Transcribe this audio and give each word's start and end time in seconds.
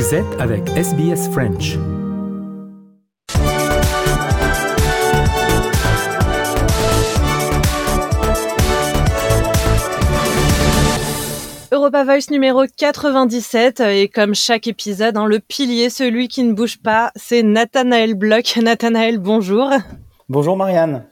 Vous 0.00 0.14
êtes 0.14 0.40
avec 0.40 0.66
SBS 0.70 1.28
French. 1.30 1.76
Europa 11.70 12.04
Voice 12.04 12.30
numéro 12.30 12.64
97 12.78 13.80
et 13.80 14.08
comme 14.08 14.34
chaque 14.34 14.66
épisode, 14.66 15.18
hein, 15.18 15.26
le 15.26 15.38
pilier, 15.38 15.90
celui 15.90 16.28
qui 16.28 16.44
ne 16.44 16.54
bouge 16.54 16.78
pas, 16.78 17.12
c'est 17.14 17.42
Nathanaël 17.42 18.14
Bloch. 18.14 18.56
Nathanaël, 18.62 19.18
bonjour. 19.18 19.70
Bonjour 20.30 20.56
Marianne. 20.56 21.09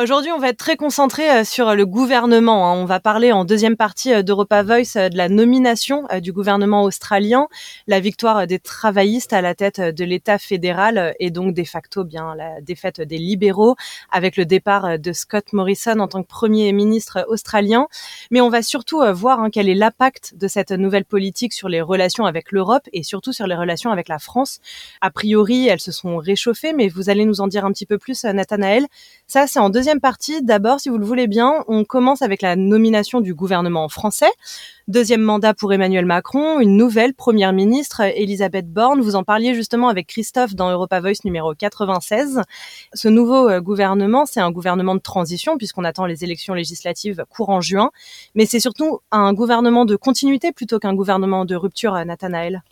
Aujourd'hui, 0.00 0.30
on 0.30 0.38
va 0.38 0.50
être 0.50 0.58
très 0.58 0.76
concentré 0.76 1.28
euh, 1.30 1.44
sur 1.44 1.74
le 1.74 1.84
gouvernement. 1.84 2.70
Hein. 2.70 2.76
On 2.76 2.84
va 2.84 3.00
parler 3.00 3.32
en 3.32 3.44
deuxième 3.44 3.76
partie 3.76 4.12
euh, 4.12 4.22
d'Europa 4.22 4.62
Voice 4.62 4.96
euh, 4.96 5.08
de 5.08 5.16
la 5.16 5.28
nomination 5.28 6.04
du 6.22 6.32
gouvernement 6.32 6.84
australien, 6.84 7.48
la 7.86 7.98
victoire 8.00 8.46
des 8.46 8.58
travaillistes 8.58 9.32
à 9.32 9.40
la 9.40 9.54
tête 9.54 9.80
de 9.80 10.04
l'État 10.04 10.38
fédéral 10.38 11.14
et 11.18 11.30
donc 11.30 11.54
de 11.54 11.64
facto 11.64 12.04
bien 12.04 12.34
la 12.36 12.60
défaite 12.60 13.00
des 13.00 13.18
libéraux 13.18 13.74
avec 14.10 14.36
le 14.36 14.44
départ 14.44 14.98
de 14.98 15.12
Scott 15.12 15.52
Morrison 15.52 15.98
en 15.98 16.08
tant 16.08 16.22
que 16.22 16.28
premier 16.28 16.72
ministre 16.72 17.26
australien. 17.28 17.88
Mais 18.30 18.40
on 18.40 18.50
va 18.50 18.62
surtout 18.62 19.02
voir 19.12 19.40
hein, 19.40 19.50
quel 19.50 19.68
est 19.68 19.74
l'impact 19.74 20.34
de 20.36 20.48
cette 20.48 20.70
nouvelle 20.70 21.04
politique 21.04 21.52
sur 21.52 21.68
les 21.68 21.80
relations 21.80 22.26
avec 22.26 22.52
l'Europe 22.52 22.84
et 22.92 23.02
surtout 23.02 23.32
sur 23.32 23.46
les 23.46 23.56
relations 23.56 23.90
avec 23.90 24.08
la 24.08 24.18
France. 24.18 24.60
A 25.00 25.10
priori, 25.10 25.66
elles 25.66 25.80
se 25.80 25.92
sont 25.92 26.16
réchauffées, 26.18 26.72
mais 26.72 26.88
vous 26.88 27.10
allez 27.10 27.24
nous 27.24 27.40
en 27.40 27.48
dire 27.48 27.64
un 27.64 27.72
petit 27.72 27.86
peu 27.86 27.98
plus, 27.98 28.24
Nathanaël. 28.24 28.86
Ça, 29.26 29.47
c'est 29.48 29.58
en 29.58 29.70
deuxième 29.70 30.00
partie. 30.00 30.42
D'abord, 30.42 30.78
si 30.78 30.90
vous 30.90 30.98
le 30.98 31.04
voulez 31.04 31.26
bien, 31.26 31.64
on 31.66 31.84
commence 31.84 32.22
avec 32.22 32.42
la 32.42 32.54
nomination 32.54 33.20
du 33.20 33.34
gouvernement 33.34 33.88
français. 33.88 34.30
Deuxième 34.86 35.22
mandat 35.22 35.54
pour 35.54 35.72
Emmanuel 35.72 36.06
Macron, 36.06 36.60
une 36.60 36.76
nouvelle 36.76 37.14
première 37.14 37.52
ministre, 37.52 38.00
Elisabeth 38.00 38.70
Borne. 38.72 39.00
Vous 39.00 39.16
en 39.16 39.24
parliez 39.24 39.54
justement 39.54 39.88
avec 39.88 40.06
Christophe 40.06 40.54
dans 40.54 40.70
Europa 40.70 41.00
Voice 41.00 41.24
numéro 41.24 41.54
96. 41.54 42.42
Ce 42.94 43.08
nouveau 43.08 43.48
euh, 43.48 43.60
gouvernement, 43.60 44.26
c'est 44.26 44.40
un 44.40 44.50
gouvernement 44.50 44.94
de 44.94 45.00
transition 45.00 45.56
puisqu'on 45.56 45.84
attend 45.84 46.06
les 46.06 46.24
élections 46.24 46.54
législatives 46.54 47.24
courant 47.28 47.60
juin. 47.60 47.90
Mais 48.34 48.46
c'est 48.46 48.60
surtout 48.60 49.00
un 49.10 49.32
gouvernement 49.32 49.84
de 49.84 49.96
continuité 49.96 50.52
plutôt 50.52 50.78
qu'un 50.78 50.94
gouvernement 50.94 51.44
de 51.44 51.56
rupture, 51.56 51.94
euh, 51.94 52.04
Nathanaël. 52.04 52.62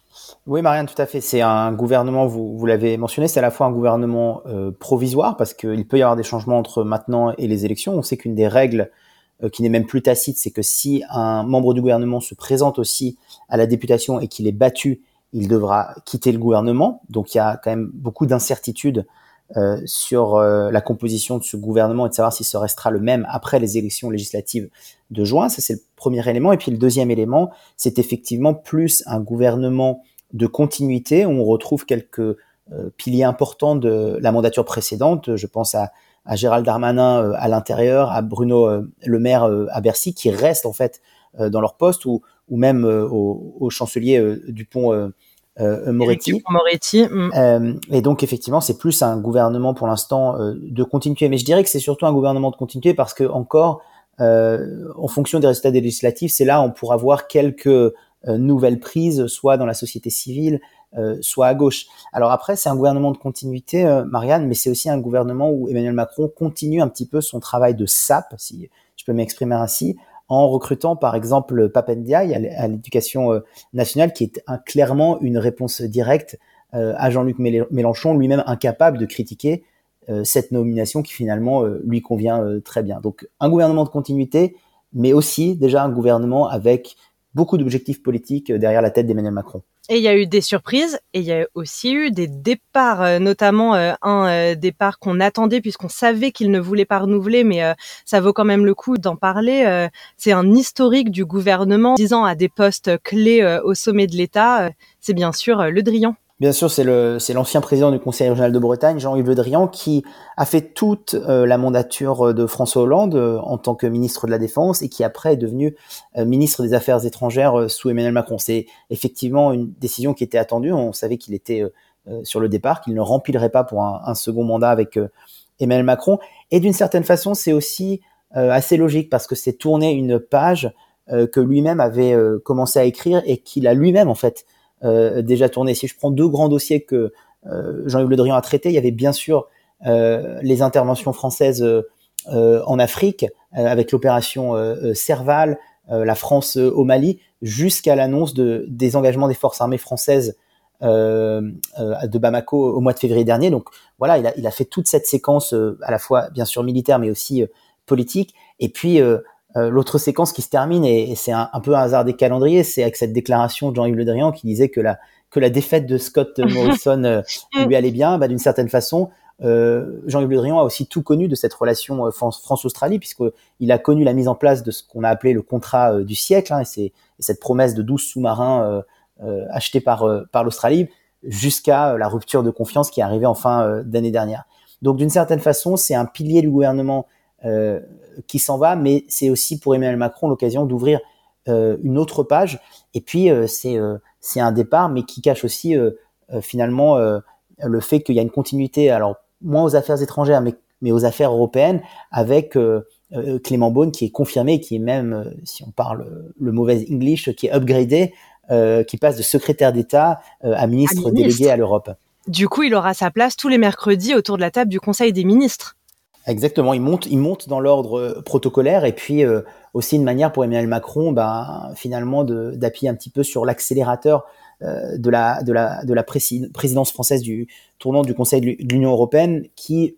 Oui, 0.46 0.62
Marianne, 0.62 0.86
tout 0.86 1.00
à 1.00 1.06
fait. 1.06 1.20
C'est 1.20 1.40
un 1.40 1.72
gouvernement, 1.72 2.26
vous, 2.26 2.64
l'avez 2.66 2.96
mentionné, 2.96 3.28
c'est 3.28 3.38
à 3.38 3.42
la 3.42 3.50
fois 3.50 3.66
un 3.66 3.72
gouvernement 3.72 4.42
euh, 4.46 4.70
provisoire, 4.70 5.36
parce 5.36 5.54
qu'il 5.54 5.86
peut 5.86 5.98
y 5.98 6.02
avoir 6.02 6.16
des 6.16 6.22
changements 6.22 6.58
entre 6.58 6.84
maintenant 6.84 7.34
et 7.36 7.46
les 7.46 7.64
élections. 7.64 7.94
On 7.94 8.02
sait 8.02 8.16
qu'une 8.16 8.34
des 8.34 8.48
règles 8.48 8.90
euh, 9.42 9.48
qui 9.48 9.62
n'est 9.62 9.68
même 9.68 9.86
plus 9.86 10.02
tacite, 10.02 10.38
c'est 10.38 10.50
que 10.50 10.62
si 10.62 11.02
un 11.10 11.42
membre 11.42 11.74
du 11.74 11.80
gouvernement 11.80 12.20
se 12.20 12.34
présente 12.34 12.78
aussi 12.78 13.18
à 13.48 13.56
la 13.56 13.66
députation 13.66 14.20
et 14.20 14.28
qu'il 14.28 14.46
est 14.46 14.52
battu, 14.52 15.02
il 15.32 15.48
devra 15.48 15.94
quitter 16.04 16.32
le 16.32 16.38
gouvernement. 16.38 17.02
Donc 17.10 17.34
il 17.34 17.38
y 17.38 17.40
a 17.40 17.60
quand 17.62 17.70
même 17.70 17.90
beaucoup 17.92 18.26
d'incertitudes 18.26 19.06
euh, 19.56 19.76
sur 19.84 20.38
la 20.38 20.80
composition 20.80 21.38
de 21.38 21.44
ce 21.44 21.56
gouvernement 21.56 22.06
et 22.06 22.08
de 22.08 22.14
savoir 22.14 22.32
s'il 22.32 22.46
se 22.46 22.56
restera 22.56 22.90
le 22.90 23.00
même 23.00 23.26
après 23.28 23.60
les 23.60 23.78
élections 23.78 24.10
législatives 24.10 24.68
de 25.10 25.24
juin. 25.24 25.48
Ça, 25.48 25.62
c'est 25.62 25.74
le 25.74 25.80
premier 25.94 26.28
élément. 26.28 26.52
Et 26.52 26.56
puis 26.56 26.72
le 26.72 26.78
deuxième 26.78 27.10
élément, 27.10 27.50
c'est 27.76 27.98
effectivement 27.98 28.54
plus 28.54 29.02
un 29.06 29.20
gouvernement 29.20 30.02
de 30.32 30.46
continuité. 30.46 31.26
On 31.26 31.44
retrouve 31.44 31.86
quelques 31.86 32.36
euh, 32.72 32.90
piliers 32.96 33.22
importants 33.22 33.76
de 33.76 34.18
la 34.20 34.32
mandature 34.32 34.64
précédente. 34.64 35.36
Je 35.36 35.46
pense 35.46 35.76
à, 35.76 35.92
Gérald 36.34 36.66
Darmanin 36.66 37.22
euh, 37.22 37.32
à 37.36 37.46
l'intérieur, 37.46 38.10
à 38.10 38.22
Bruno 38.22 38.68
euh, 38.68 38.90
Le 39.04 39.20
Maire 39.20 39.44
à 39.70 39.80
Bercy, 39.80 40.14
qui 40.14 40.30
restent 40.30 40.66
en 40.66 40.72
fait 40.72 41.00
dans 41.38 41.60
leur 41.60 41.76
poste, 41.76 42.06
ou, 42.06 42.22
ou 42.48 42.56
même 42.56 42.86
au, 42.86 43.68
chancelier 43.68 44.38
Dupont. 44.48 45.12
Moretti. 45.58 46.42
Moretti. 46.48 47.06
Mm. 47.08 47.80
et 47.90 48.02
donc 48.02 48.22
effectivement, 48.22 48.60
c'est 48.60 48.76
plus 48.76 49.02
un 49.02 49.16
gouvernement 49.16 49.74
pour 49.74 49.86
l'instant 49.86 50.36
de 50.38 50.82
continuité. 50.84 51.28
Mais 51.28 51.38
je 51.38 51.44
dirais 51.44 51.64
que 51.64 51.70
c'est 51.70 51.78
surtout 51.78 52.06
un 52.06 52.12
gouvernement 52.12 52.50
de 52.50 52.56
continuité 52.56 52.94
parce 52.94 53.14
que 53.14 53.24
encore, 53.24 53.80
en 54.18 55.08
fonction 55.08 55.40
des 55.40 55.46
résultats 55.46 55.70
des 55.70 55.80
législatifs, 55.80 56.32
c'est 56.32 56.44
là 56.44 56.60
on 56.62 56.70
pourra 56.70 56.96
voir 56.96 57.26
quelques 57.26 57.92
euh, 58.28 58.38
nouvelles 58.38 58.80
prises, 58.80 59.26
soit 59.26 59.56
dans 59.56 59.66
la 59.66 59.74
société 59.74 60.10
civile, 60.10 60.60
euh, 60.96 61.16
soit 61.20 61.46
à 61.46 61.54
gauche. 61.54 61.86
Alors 62.12 62.32
après, 62.32 62.56
c'est 62.56 62.68
un 62.68 62.74
gouvernement 62.74 63.12
de 63.12 63.18
continuité, 63.18 63.84
euh, 63.86 64.04
Marianne, 64.04 64.46
mais 64.48 64.54
c'est 64.54 64.68
aussi 64.70 64.90
un 64.90 64.98
gouvernement 64.98 65.50
où 65.50 65.68
Emmanuel 65.68 65.92
Macron 65.92 66.28
continue 66.28 66.80
un 66.80 66.88
petit 66.88 67.06
peu 67.06 67.20
son 67.20 67.38
travail 67.38 67.74
de 67.74 67.86
sape, 67.86 68.34
si 68.38 68.68
je 68.96 69.04
peux 69.04 69.12
m'exprimer 69.12 69.54
ainsi, 69.54 69.96
en 70.28 70.48
recrutant 70.48 70.96
par 70.96 71.14
exemple 71.14 71.68
Papendiaï 71.68 72.34
à 72.34 72.68
l'éducation 72.68 73.40
nationale, 73.72 74.12
qui 74.12 74.24
est 74.24 74.42
clairement 74.64 75.20
une 75.20 75.38
réponse 75.38 75.82
directe 75.82 76.38
à 76.72 77.10
Jean-Luc 77.10 77.38
Mélenchon, 77.38 78.18
lui-même 78.18 78.42
incapable 78.46 78.98
de 78.98 79.06
critiquer 79.06 79.62
cette 80.24 80.50
nomination 80.50 81.02
qui 81.02 81.12
finalement 81.12 81.62
lui 81.84 82.02
convient 82.02 82.44
très 82.64 82.82
bien. 82.82 83.00
Donc 83.00 83.28
un 83.38 83.48
gouvernement 83.48 83.84
de 83.84 83.88
continuité, 83.88 84.56
mais 84.92 85.12
aussi 85.12 85.56
déjà 85.56 85.84
un 85.84 85.90
gouvernement 85.90 86.48
avec 86.48 86.96
beaucoup 87.36 87.58
d'objectifs 87.58 88.02
politiques 88.02 88.50
euh, 88.50 88.58
derrière 88.58 88.82
la 88.82 88.90
tête 88.90 89.06
d'Emmanuel 89.06 89.32
Macron. 89.32 89.62
Et 89.88 89.98
il 89.98 90.02
y 90.02 90.08
a 90.08 90.16
eu 90.16 90.26
des 90.26 90.40
surprises 90.40 90.98
et 91.12 91.20
il 91.20 91.24
y 91.24 91.32
a 91.32 91.46
aussi 91.54 91.92
eu 91.92 92.10
des 92.10 92.26
départs, 92.26 93.02
euh, 93.02 93.18
notamment 93.20 93.74
euh, 93.76 93.92
un 94.02 94.54
départ 94.56 94.98
qu'on 94.98 95.20
attendait 95.20 95.60
puisqu'on 95.60 95.88
savait 95.88 96.32
qu'il 96.32 96.50
ne 96.50 96.58
voulait 96.58 96.84
pas 96.84 96.98
renouveler, 96.98 97.44
mais 97.44 97.62
ça 98.04 98.20
vaut 98.20 98.32
quand 98.32 98.44
même 98.44 98.66
le 98.66 98.74
coup 98.74 98.98
d'en 98.98 99.16
parler. 99.16 99.88
C'est 100.16 100.32
un 100.32 100.52
historique 100.52 101.10
du 101.10 101.24
gouvernement 101.24 101.94
disant 101.94 102.24
à 102.24 102.34
des 102.34 102.48
postes 102.48 103.00
clés 103.02 103.58
au 103.64 103.74
sommet 103.74 104.06
de 104.06 104.16
l'État. 104.16 104.70
C'est 105.00 105.14
bien 105.14 105.32
sûr 105.32 105.70
Le 105.70 105.82
Drian. 105.82 106.16
Bien 106.38 106.52
sûr, 106.52 106.70
c'est 106.70 106.84
l'ancien 106.84 107.62
président 107.62 107.90
du 107.90 107.98
Conseil 107.98 108.28
régional 108.28 108.52
de 108.52 108.58
Bretagne, 108.58 108.98
Jean-Yves 108.98 109.26
Le 109.26 109.34
Drian, 109.34 109.68
qui 109.68 110.04
a 110.36 110.44
fait 110.44 110.74
toute 110.74 111.14
euh, 111.14 111.46
la 111.46 111.56
mandature 111.56 112.34
de 112.34 112.46
François 112.46 112.82
Hollande 112.82 113.14
euh, 113.14 113.38
en 113.38 113.56
tant 113.56 113.74
que 113.74 113.86
ministre 113.86 114.26
de 114.26 114.32
la 114.32 114.36
Défense 114.36 114.82
et 114.82 114.90
qui 114.90 115.02
après 115.02 115.32
est 115.32 115.38
devenu 115.38 115.74
euh, 116.18 116.26
ministre 116.26 116.62
des 116.62 116.74
Affaires 116.74 117.06
étrangères 117.06 117.70
sous 117.70 117.88
Emmanuel 117.88 118.12
Macron. 118.12 118.36
C'est 118.36 118.66
effectivement 118.90 119.50
une 119.54 119.72
décision 119.80 120.12
qui 120.12 120.24
était 120.24 120.36
attendue. 120.36 120.74
On 120.74 120.92
savait 120.92 121.16
qu'il 121.16 121.32
était 121.32 121.64
sur 122.22 122.38
le 122.38 122.48
départ, 122.48 122.82
qu'il 122.82 122.94
ne 122.94 123.00
remplirait 123.00 123.50
pas 123.50 123.64
pour 123.64 123.82
un, 123.82 124.02
un 124.04 124.14
second 124.14 124.44
mandat 124.44 124.70
avec 124.70 124.98
Emmanuel 125.58 125.84
Macron. 125.86 126.18
Et 126.50 126.60
d'une 126.60 126.74
certaine 126.74 127.02
façon, 127.02 127.32
c'est 127.34 127.52
aussi 127.52 128.00
assez 128.32 128.76
logique 128.76 129.10
parce 129.10 129.26
que 129.26 129.34
c'est 129.34 129.54
tourner 129.54 129.90
une 129.92 130.20
page 130.20 130.72
que 131.08 131.40
lui-même 131.40 131.80
avait 131.80 132.14
commencé 132.44 132.78
à 132.78 132.84
écrire 132.84 133.22
et 133.26 133.38
qu'il 133.38 133.66
a 133.66 133.74
lui-même 133.74 134.08
en 134.08 134.14
fait 134.14 134.44
euh, 134.44 134.55
déjà 134.82 135.48
tourné. 135.48 135.74
Si 135.74 135.86
je 135.86 135.96
prends 135.96 136.10
deux 136.10 136.28
grands 136.28 136.48
dossiers 136.48 136.82
que 136.82 137.12
euh, 137.46 137.82
Jean-Yves 137.86 138.08
Le 138.08 138.16
Drian 138.16 138.34
a 138.34 138.40
traités, 138.40 138.68
il 138.68 138.74
y 138.74 138.78
avait 138.78 138.90
bien 138.90 139.12
sûr 139.12 139.48
euh, 139.86 140.38
les 140.42 140.62
interventions 140.62 141.12
françaises 141.12 141.66
en 142.28 142.78
Afrique 142.80 143.24
avec 143.52 143.92
l'opération 143.92 144.54
Serval, 144.94 145.58
la 145.88 146.14
France 146.16 146.56
au 146.56 146.82
Mali, 146.82 147.20
jusqu'à 147.40 147.94
l'annonce 147.94 148.34
de, 148.34 148.64
des 148.68 148.96
engagements 148.96 149.28
des 149.28 149.34
forces 149.34 149.60
armées 149.60 149.78
françaises 149.78 150.36
de 150.82 152.18
Bamako 152.18 152.74
au 152.74 152.80
mois 152.80 152.94
de 152.94 152.98
février 152.98 153.24
dernier. 153.24 153.50
Donc 153.50 153.68
voilà, 154.00 154.18
il 154.18 154.46
a, 154.46 154.50
fait 154.50 154.64
toute 154.64 154.88
cette 154.88 155.06
séquence 155.06 155.54
à 155.82 155.92
la 155.92 155.98
fois 156.00 156.28
bien 156.30 156.44
sûr 156.44 156.64
militaire 156.64 156.98
mais 156.98 157.10
aussi 157.10 157.44
politique. 157.86 158.34
Et 158.60 158.68
puis 158.68 159.00
euh, 159.00 159.18
l'autre 159.56 159.98
séquence 159.98 160.32
qui 160.32 160.42
se 160.42 160.48
termine, 160.48 160.84
et, 160.84 161.14
c'est 161.14 161.32
un, 161.32 161.48
peu 161.62 161.74
un 161.74 161.80
hasard 161.80 162.04
des 162.04 162.14
calendriers, 162.14 162.62
c'est 162.62 162.82
avec 162.82 162.96
cette 162.96 163.12
déclaration 163.12 163.70
de 163.70 163.76
Jean-Yves 163.76 163.96
Le 163.96 164.04
Drian 164.04 164.32
qui 164.32 164.46
disait 164.46 164.68
que 164.68 164.80
la, 164.80 164.98
que 165.30 165.40
la 165.40 165.50
défaite 165.50 165.86
de 165.86 165.98
Scott 165.98 166.38
Morrison 166.38 167.02
euh, 167.04 167.22
lui 167.66 167.74
allait 167.74 167.90
bien. 167.90 168.18
Bah, 168.18 168.28
D'une 168.28 168.38
certaine 168.38 168.68
façon, 168.68 169.10
euh, 169.42 170.00
Jean-Yves 170.06 170.28
Le 170.28 170.36
Drian 170.36 170.58
a 170.58 170.62
aussi 170.62 170.86
tout 170.86 171.02
connu 171.02 171.28
de 171.28 171.34
cette 171.34 171.54
relation 171.54 172.10
France-Australie, 172.10 172.98
puisqu'il 172.98 173.72
a 173.72 173.78
connu 173.78 174.04
la 174.04 174.12
mise 174.12 174.28
en 174.28 174.34
place 174.34 174.62
de 174.62 174.70
ce 174.70 174.82
qu'on 174.82 175.04
a 175.04 175.08
appelé 175.08 175.32
le 175.32 175.42
contrat 175.42 176.02
du 176.02 176.14
siècle, 176.14 176.52
hein, 176.52 176.60
et 176.60 176.64
c'est 176.64 176.92
cette 177.18 177.40
promesse 177.40 177.74
de 177.74 177.82
12 177.82 178.00
sous-marins 178.00 178.82
achetés 179.50 179.80
par, 179.80 180.06
par 180.32 180.44
l'Australie, 180.44 180.88
jusqu'à 181.22 181.96
la 181.96 182.08
rupture 182.08 182.42
de 182.42 182.50
confiance 182.50 182.90
qui 182.90 183.00
est 183.00 183.02
arrivée 183.02 183.26
en 183.26 183.34
fin 183.34 183.82
d'année 183.84 184.10
dernière. 184.10 184.44
Donc 184.82 184.96
d'une 184.98 185.10
certaine 185.10 185.40
façon, 185.40 185.76
c'est 185.76 185.94
un 185.94 186.04
pilier 186.04 186.42
du 186.42 186.50
gouvernement 186.50 187.06
euh, 187.06 187.12
qui 188.26 188.38
s'en 188.38 188.58
va, 188.58 188.76
mais 188.76 189.04
c'est 189.08 189.30
aussi 189.30 189.58
pour 189.58 189.74
Emmanuel 189.74 189.96
Macron 189.96 190.28
l'occasion 190.28 190.64
d'ouvrir 190.64 191.00
euh, 191.48 191.76
une 191.82 191.98
autre 191.98 192.22
page. 192.22 192.60
Et 192.94 193.00
puis 193.00 193.30
euh, 193.30 193.46
c'est 193.46 193.78
c'est 194.20 194.40
un 194.40 194.52
départ, 194.52 194.88
mais 194.88 195.04
qui 195.04 195.20
cache 195.20 195.44
aussi 195.44 195.76
finalement 196.40 196.98
le 196.98 197.80
fait 197.80 198.00
qu'il 198.00 198.16
y 198.16 198.18
a 198.18 198.22
une 198.22 198.30
continuité, 198.30 198.90
alors 198.90 199.16
moins 199.40 199.62
aux 199.62 199.76
affaires 199.76 200.02
étrangères, 200.02 200.40
mais, 200.40 200.54
mais 200.82 200.90
aux 200.90 201.04
affaires 201.04 201.30
européennes, 201.30 201.80
avec 202.10 202.58
Clément 203.44 203.70
Beaune 203.70 203.92
qui 203.92 204.06
est 204.06 204.10
confirmé, 204.10 204.58
qui 204.58 204.74
est 204.74 204.80
même, 204.80 205.32
si 205.44 205.62
on 205.62 205.70
parle 205.70 206.32
le 206.40 206.50
mauvais 206.50 206.84
English, 206.90 207.32
qui 207.36 207.46
est 207.46 207.54
upgradé, 207.54 208.14
qui 208.88 208.96
passe 208.96 209.16
de 209.16 209.22
secrétaire 209.22 209.72
d'État 209.72 210.18
à 210.42 210.66
ministre 210.66 211.12
délégué 211.12 211.50
à 211.50 211.56
l'Europe. 211.56 211.90
Du 212.26 212.48
coup, 212.48 212.64
il 212.64 212.74
aura 212.74 212.92
sa 212.92 213.12
place 213.12 213.36
tous 213.36 213.46
les 213.46 213.58
mercredis 213.58 214.16
autour 214.16 214.36
de 214.36 214.42
la 214.42 214.50
table 214.50 214.70
du 214.72 214.80
Conseil 214.80 215.12
des 215.12 215.22
ministres. 215.22 215.76
Exactement, 216.26 216.74
il 216.74 216.80
monte, 216.80 217.06
il 217.06 217.18
monte 217.18 217.48
dans 217.48 217.60
l'ordre 217.60 217.98
euh, 218.00 218.22
protocolaire 218.22 218.84
et 218.84 218.92
puis 218.92 219.24
euh, 219.24 219.42
aussi 219.74 219.94
une 219.94 220.02
manière 220.02 220.32
pour 220.32 220.44
Emmanuel 220.44 220.66
Macron, 220.66 221.12
ben, 221.12 221.70
finalement, 221.76 222.24
d'appuyer 222.24 222.88
un 222.88 222.94
petit 222.94 223.10
peu 223.10 223.22
sur 223.22 223.46
l'accélérateur 223.46 224.24
euh, 224.62 224.98
de 224.98 225.08
la, 225.08 225.42
de 225.44 225.52
la, 225.52 225.84
de 225.84 225.94
la 225.94 226.02
présidence 226.02 226.90
française 226.90 227.22
du 227.22 227.46
tournant 227.78 228.02
du 228.02 228.12
Conseil 228.14 228.40
de 228.40 228.72
l'Union 228.72 228.90
européenne, 228.90 229.46
qui, 229.54 229.96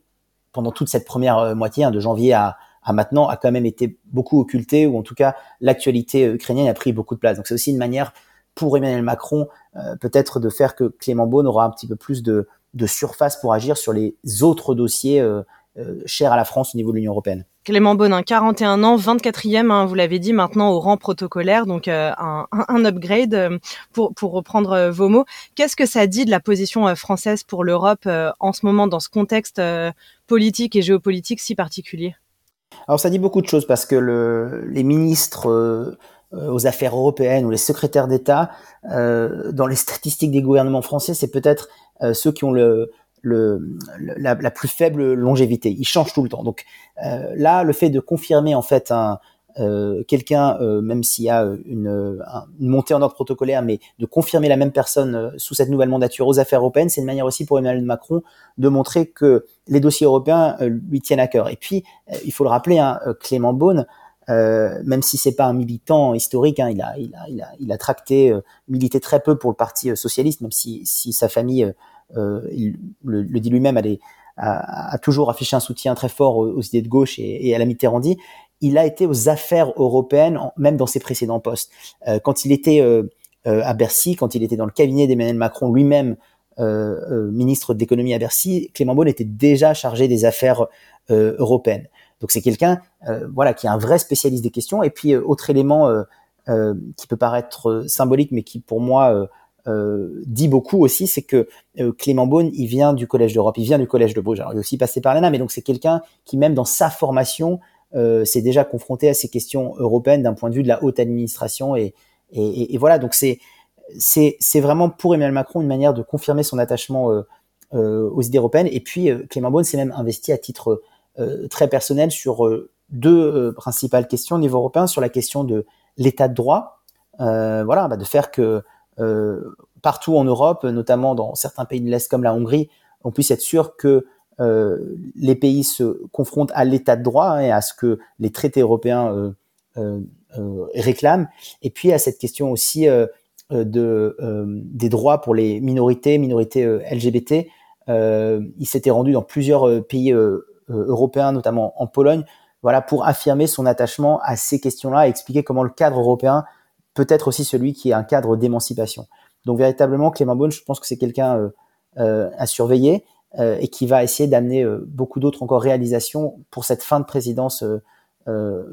pendant 0.53 0.71
toute 0.71 0.89
cette 0.89 1.07
première 1.07 1.39
euh, 1.39 1.55
moitié, 1.55 1.85
hein, 1.85 1.91
de 1.91 2.01
janvier 2.01 2.35
à, 2.35 2.59
à 2.83 2.93
maintenant, 2.93 3.27
a 3.27 3.39
quand 3.39 3.51
même 3.51 3.67
été 3.67 3.97
beaucoup 4.13 4.39
occultée, 4.39 4.87
ou 4.87 4.99
en 4.99 5.03
tout 5.03 5.15
cas, 5.15 5.35
l'actualité 5.63 6.27
ukrainienne 6.27 6.69
a 6.69 6.75
pris 6.75 6.93
beaucoup 6.93 7.15
de 7.15 7.21
place. 7.21 7.37
Donc 7.39 7.47
c'est 7.47 7.55
aussi 7.55 7.71
une 7.71 7.79
manière 7.79 8.13
pour 8.55 8.77
Emmanuel 8.77 9.03
Macron, 9.03 9.47
peut-être 10.01 10.41
de 10.41 10.49
faire 10.49 10.75
que 10.75 10.85
Clément 10.85 11.29
Beaune 11.29 11.47
aura 11.47 11.65
un 11.65 11.71
petit 11.71 11.87
peu 11.87 11.95
plus 11.95 12.25
de, 12.25 12.49
de 12.75 12.87
surface 12.87 13.41
pour 13.41 13.53
agir 13.53 13.77
sur 13.77 13.93
les 13.93 14.17
autres 14.43 14.75
dossiers 14.75 15.21
euh, 15.21 15.43
cher 16.07 16.33
à 16.33 16.37
la 16.37 16.45
France 16.45 16.75
au 16.75 16.79
niveau 16.79 16.93
de 16.93 16.97
l'Union 16.97 17.13
européenne. 17.13 17.45
Clément 17.69 17.95
Bonin, 17.95 18.23
41 18.23 18.83
ans, 18.83 18.97
24e, 18.97 19.71
hein, 19.71 19.85
vous 19.85 19.95
l'avez 19.95 20.19
dit, 20.19 20.33
maintenant 20.33 20.71
au 20.71 20.81
rang 20.81 20.97
protocolaire, 20.97 21.67
donc 21.67 21.87
euh, 21.87 22.13
un, 22.17 22.47
un, 22.51 22.85
upgrade 22.87 23.35
euh, 23.35 23.59
pour, 23.93 24.15
pour 24.15 24.33
reprendre 24.33 24.89
vos 24.89 25.11
mots. 25.11 25.27
Qu'est-ce 25.55 25.77
que 25.77 25.85
ça 25.85 26.07
dit 26.07 26.25
de 26.25 26.31
la 26.31 26.41
position 26.41 26.95
française 26.97 27.43
pour 27.43 27.65
l'Europe 27.65 28.09
en 28.41 28.53
ce 28.55 28.65
moment 28.65 28.87
dans 28.87 29.01
ce 29.01 29.11
contexte 29.11 29.61
politique 30.27 30.77
et 30.77 30.83
géopolitique 30.83 31.41
si 31.41 31.55
particulier? 31.55 32.17
Alors 32.87 33.01
ça 33.01 33.11
dit 33.11 33.19
beaucoup 33.19 33.43
de 33.43 33.47
choses 33.47 33.67
parce 33.67 33.85
que 33.85 33.97
le, 33.97 34.65
les 34.69 34.83
ministres 34.83 35.99
aux 36.33 36.67
affaires 36.67 36.97
européennes 36.97 37.45
ou 37.45 37.51
les 37.51 37.59
secrétaires 37.59 38.09
d'État, 38.09 38.51
dans 38.85 39.67
les 39.69 39.77
statistiques 39.77 40.31
des 40.31 40.43
gouvernements 40.43 40.83
français, 40.83 41.13
c'est 41.13 41.31
peut-être 41.31 41.69
ceux 42.15 42.33
qui 42.33 42.45
ont 42.45 42.53
le, 42.53 42.91
la, 43.23 44.51
plus 44.51 44.69
faible 44.69 45.15
longévité. 45.15 45.75
Il 45.77 45.87
change 45.87 46.13
tout 46.13 46.23
le 46.23 46.29
temps. 46.29 46.43
Donc 46.43 46.65
euh, 47.05 47.33
là, 47.37 47.63
le 47.63 47.73
fait 47.73 47.91
de 47.91 48.01
confirmer 48.01 48.55
en 48.55 48.63
fait 48.63 48.91
un 48.91 49.19
euh, 49.61 50.05
quelqu'un, 50.05 50.57
euh, 50.61 50.81
même 50.81 51.03
s'il 51.03 51.25
y 51.25 51.31
a 51.31 51.45
une, 51.67 52.23
montée 52.61 52.95
en 52.95 53.03
ordre 53.03 53.15
protocolaire, 53.15 53.63
mais 53.63 53.81
de 53.99 54.07
confirmer 54.07 54.49
la 54.49 54.57
même 54.57 54.71
personne 54.71 55.33
sous 55.37 55.55
cette 55.55 55.69
nouvelle 55.69 55.89
mandature 55.89 56.29
aux 56.29 56.39
affaires 56.39 56.61
européennes, 56.61 56.91
c'est 56.91 57.01
une 57.01 57.07
manière 57.07 57.27
aussi 57.27 57.45
pour 57.45 57.59
Emmanuel 57.59 57.85
Macron 57.85 58.23
de 58.57 58.69
montrer 58.69 59.07
que 59.07 59.47
les 59.67 59.81
dossiers 59.81 60.07
européens 60.07 60.57
lui 60.61 61.01
tiennent 61.01 61.19
à 61.19 61.27
cœur. 61.27 61.49
Et 61.49 61.57
puis, 61.57 61.83
il 62.25 62.33
faut 62.33 62.45
le 62.45 62.51
rappeler, 62.51 62.79
hein, 62.79 63.01
Clément 63.21 63.53
Beaune, 63.53 63.87
même 64.29 65.03
si 65.03 65.17
c'est 65.17 65.35
pas 65.35 65.47
un 65.47 65.55
militant 65.55 66.15
historique, 66.15 66.61
hein, 66.61 66.69
il, 66.71 66.81
a, 66.81 66.95
il, 67.59 67.73
a, 67.73 67.79
tracté, 67.79 68.33
milité 68.69 69.01
très 69.01 69.19
peu 69.19 69.37
pour 69.39 69.51
le 69.51 69.57
Parti 69.57 69.97
socialiste, 69.97 70.41
même 70.41 70.53
si, 70.53 70.85
sa 70.85 71.29
famille 71.29 71.75
il 72.17 72.79
le, 73.05 73.25
dit 73.41 73.51
lui-même, 73.51 73.81
a, 74.37 74.99
toujours 74.99 75.31
affiché 75.31 75.57
un 75.57 75.61
soutien 75.61 75.95
très 75.95 76.09
fort 76.09 76.37
aux, 76.37 76.63
idées 76.63 76.83
de 76.83 76.89
gauche 76.89 77.19
et, 77.19 77.55
à 77.55 77.59
la 77.59 77.65
Mitterrandie. 77.65 78.19
Il 78.61 78.77
a 78.79 78.87
été 78.87 79.07
aux 79.07 79.29
affaires 79.29 79.73
européennes, 79.77 80.39
même 80.57 80.77
dans 80.77 80.87
ses 80.87 81.01
précédents 81.01 81.41
postes. 81.41 81.71
Euh, 82.09 82.19
quand 82.19 82.45
il 82.45 82.53
était 82.53 82.81
euh, 82.81 83.05
à 83.45 83.73
Bercy, 83.75 84.17
quand 84.17 84.35
il 84.35 84.43
était 84.43 84.57
dans 84.57 84.67
le 84.67 84.73
cabinet 84.73 85.07
d'Emmanuel 85.07 85.37
Macron 85.37 85.73
lui-même, 85.73 86.17
ministre 86.61 87.73
de 87.73 87.79
l'économie 87.79 88.15
à 88.15 88.19
Bercy, 88.19 88.69
Clément 88.75 88.97
Beaune 88.97 89.07
était 89.07 89.23
déjà 89.23 89.75
chargé 89.75 90.09
des 90.09 90.25
affaires 90.25 90.67
européennes. 91.09 91.87
Donc 92.21 92.33
c'est 92.33 92.43
quelqu'un, 92.43 92.81
voilà, 93.33 93.55
qui 93.55 93.67
est 93.67 93.71
un 93.71 93.79
vrai 93.79 94.01
spécialiste 94.01 94.43
des 94.43 94.51
questions. 94.51 94.83
Et 94.83 94.91
puis 94.91 95.15
autre 95.15 95.51
élément 95.51 95.89
qui 96.97 97.07
peut 97.07 97.17
paraître 97.17 97.85
symbolique, 97.87 98.33
mais 98.33 98.43
qui 98.43 98.59
pour 98.59 98.81
moi 98.81 99.29
euh, 99.69 100.23
dit 100.27 100.49
beaucoup 100.49 100.83
aussi, 100.83 101.07
c'est 101.07 101.23
que 101.23 101.49
euh, 101.79 101.93
Clément 101.93 102.27
Beaune, 102.27 102.51
il 102.55 102.67
vient 102.67 102.95
du 102.95 103.07
Collège 103.07 103.35
d'Europe, 103.35 103.59
il 103.59 103.65
vient 103.65 103.79
du 103.79 103.87
Collège 103.87 104.15
de 104.15 104.21
Bruges. 104.21 104.41
Alors, 104.41 104.53
il 104.55 104.57
est 104.57 104.61
aussi 104.61 104.79
passé 104.79 105.01
par 105.01 105.15
l'ENA, 105.15 105.31
mais 105.31 105.39
donc 105.39 105.51
c'est 105.51 105.63
quelqu'un 105.63 106.01
qui, 106.25 106.37
même 106.37 106.55
dans 106.55 106.65
sa 106.65 106.91
formation, 106.91 107.61
euh, 107.95 108.25
s'est 108.25 108.41
déjà 108.41 108.65
confronté 108.65 109.09
à 109.09 109.15
ces 109.15 109.29
questions 109.29 109.75
européennes 109.79 110.23
d'un 110.23 110.35
point 110.35 110.49
de 110.49 110.55
vue 110.55 110.63
de 110.63 110.69
la 110.69 110.83
haute 110.83 110.99
administration. 110.99 111.77
Et, 111.77 111.95
voilà, 112.79 112.99
donc 112.99 113.15
c'est 113.15 113.41
vraiment 114.61 114.91
pour 114.91 115.15
Emmanuel 115.15 115.33
Macron 115.33 115.61
une 115.61 115.67
manière 115.67 115.95
de 115.95 116.03
confirmer 116.03 116.43
son 116.43 116.59
attachement 116.59 117.11
aux 117.73 118.23
idées 118.23 118.37
européennes. 118.37 118.69
Et 118.71 118.81
puis 118.81 119.11
Clément 119.31 119.51
Beaune 119.51 119.65
s'est 119.65 119.79
même 119.79 119.95
investi 119.97 120.31
à 120.33 120.37
titre 120.37 120.83
très 121.49 121.69
personnel 121.69 122.11
sur 122.11 122.47
deux 122.91 123.55
principales 123.55 124.07
questions 124.07 124.37
au 124.37 124.39
niveau 124.39 124.59
européen, 124.59 124.87
sur 124.87 125.01
la 125.01 125.09
question 125.09 125.43
de 125.43 125.65
l'état 125.97 126.29
de 126.29 126.35
droit, 126.35 126.83
voilà, 127.19 127.89
bah, 127.89 127.97
de 127.97 128.05
faire 128.05 128.31
que 128.31 128.63
partout 129.83 130.17
en 130.17 130.25
Europe, 130.25 130.65
notamment 130.65 131.15
dans 131.15 131.35
certains 131.35 131.65
pays 131.65 131.81
de 131.81 131.91
l'Est 131.91 132.09
comme 132.09 132.23
la 132.23 132.35
Hongrie, 132.35 132.69
on 133.05 133.11
puisse 133.13 133.31
être 133.31 133.41
sûr 133.41 133.77
que 133.77 134.07
euh, 134.41 134.97
les 135.17 135.35
pays 135.35 135.65
se 135.65 136.07
confrontent 136.13 136.53
à 136.55 136.65
l'état 136.65 136.97
de 136.97 137.03
droit 137.03 137.43
et 137.43 137.51
à 137.51 137.61
ce 137.61 137.75
que 137.75 137.99
les 138.19 138.31
traités 138.31 138.61
européens 138.61 139.35
euh, 139.77 140.01
réclament. 140.75 141.29
Et 141.63 141.71
puis 141.71 141.93
à 141.93 141.99
cette 141.99 142.19
question 142.19 142.51
aussi 142.51 142.87
de, 143.51 144.17
des 144.21 144.89
droits 144.89 145.21
pour 145.21 145.35
les 145.35 145.61
minorités, 145.61 146.19
minorités 146.19 146.67
LGBT. 146.91 147.47
il 147.89 148.67
s'était 148.67 148.91
rendu 148.91 149.13
dans 149.13 149.23
plusieurs 149.23 149.85
pays 149.87 150.15
européens, 150.69 151.33
notamment 151.33 151.81
en 151.81 151.87
Pologne, 151.87 152.25
voilà, 152.63 152.83
pour 152.83 153.07
affirmer 153.07 153.47
son 153.47 153.67
attachement 153.67 154.21
à 154.23 154.37
ces 154.37 154.61
questions-là 154.61 155.07
et 155.07 155.11
expliquer 155.11 155.45
comment 155.45 155.63
le 155.63 155.71
cadre 155.71 156.01
européen 156.01 156.45
peut-être 156.99 157.29
aussi 157.29 157.45
celui 157.45 157.75
qui 157.75 157.91
est 157.91 157.93
un 157.93 158.03
cadre 158.03 158.37
d'émancipation. 158.37 159.07
Donc 159.45 159.57
véritablement, 159.57 160.11
Clément 160.11 160.35
Beaune, 160.35 160.51
je 160.51 160.65
pense 160.65 160.81
que 160.81 160.87
c'est 160.87 160.97
quelqu'un 160.97 161.39
euh, 161.39 161.49
euh, 161.99 162.31
à 162.37 162.47
surveiller 162.47 163.05
euh, 163.39 163.57
et 163.61 163.69
qui 163.69 163.87
va 163.87 164.03
essayer 164.03 164.29
d'amener 164.29 164.67
beaucoup 164.85 165.21
d'autres 165.21 165.45
encore 165.45 165.63
réalisations 165.63 166.41
pour 166.51 166.65
cette 166.65 166.83
fin 166.83 166.99
de 166.99 167.05
présidence 167.05 167.65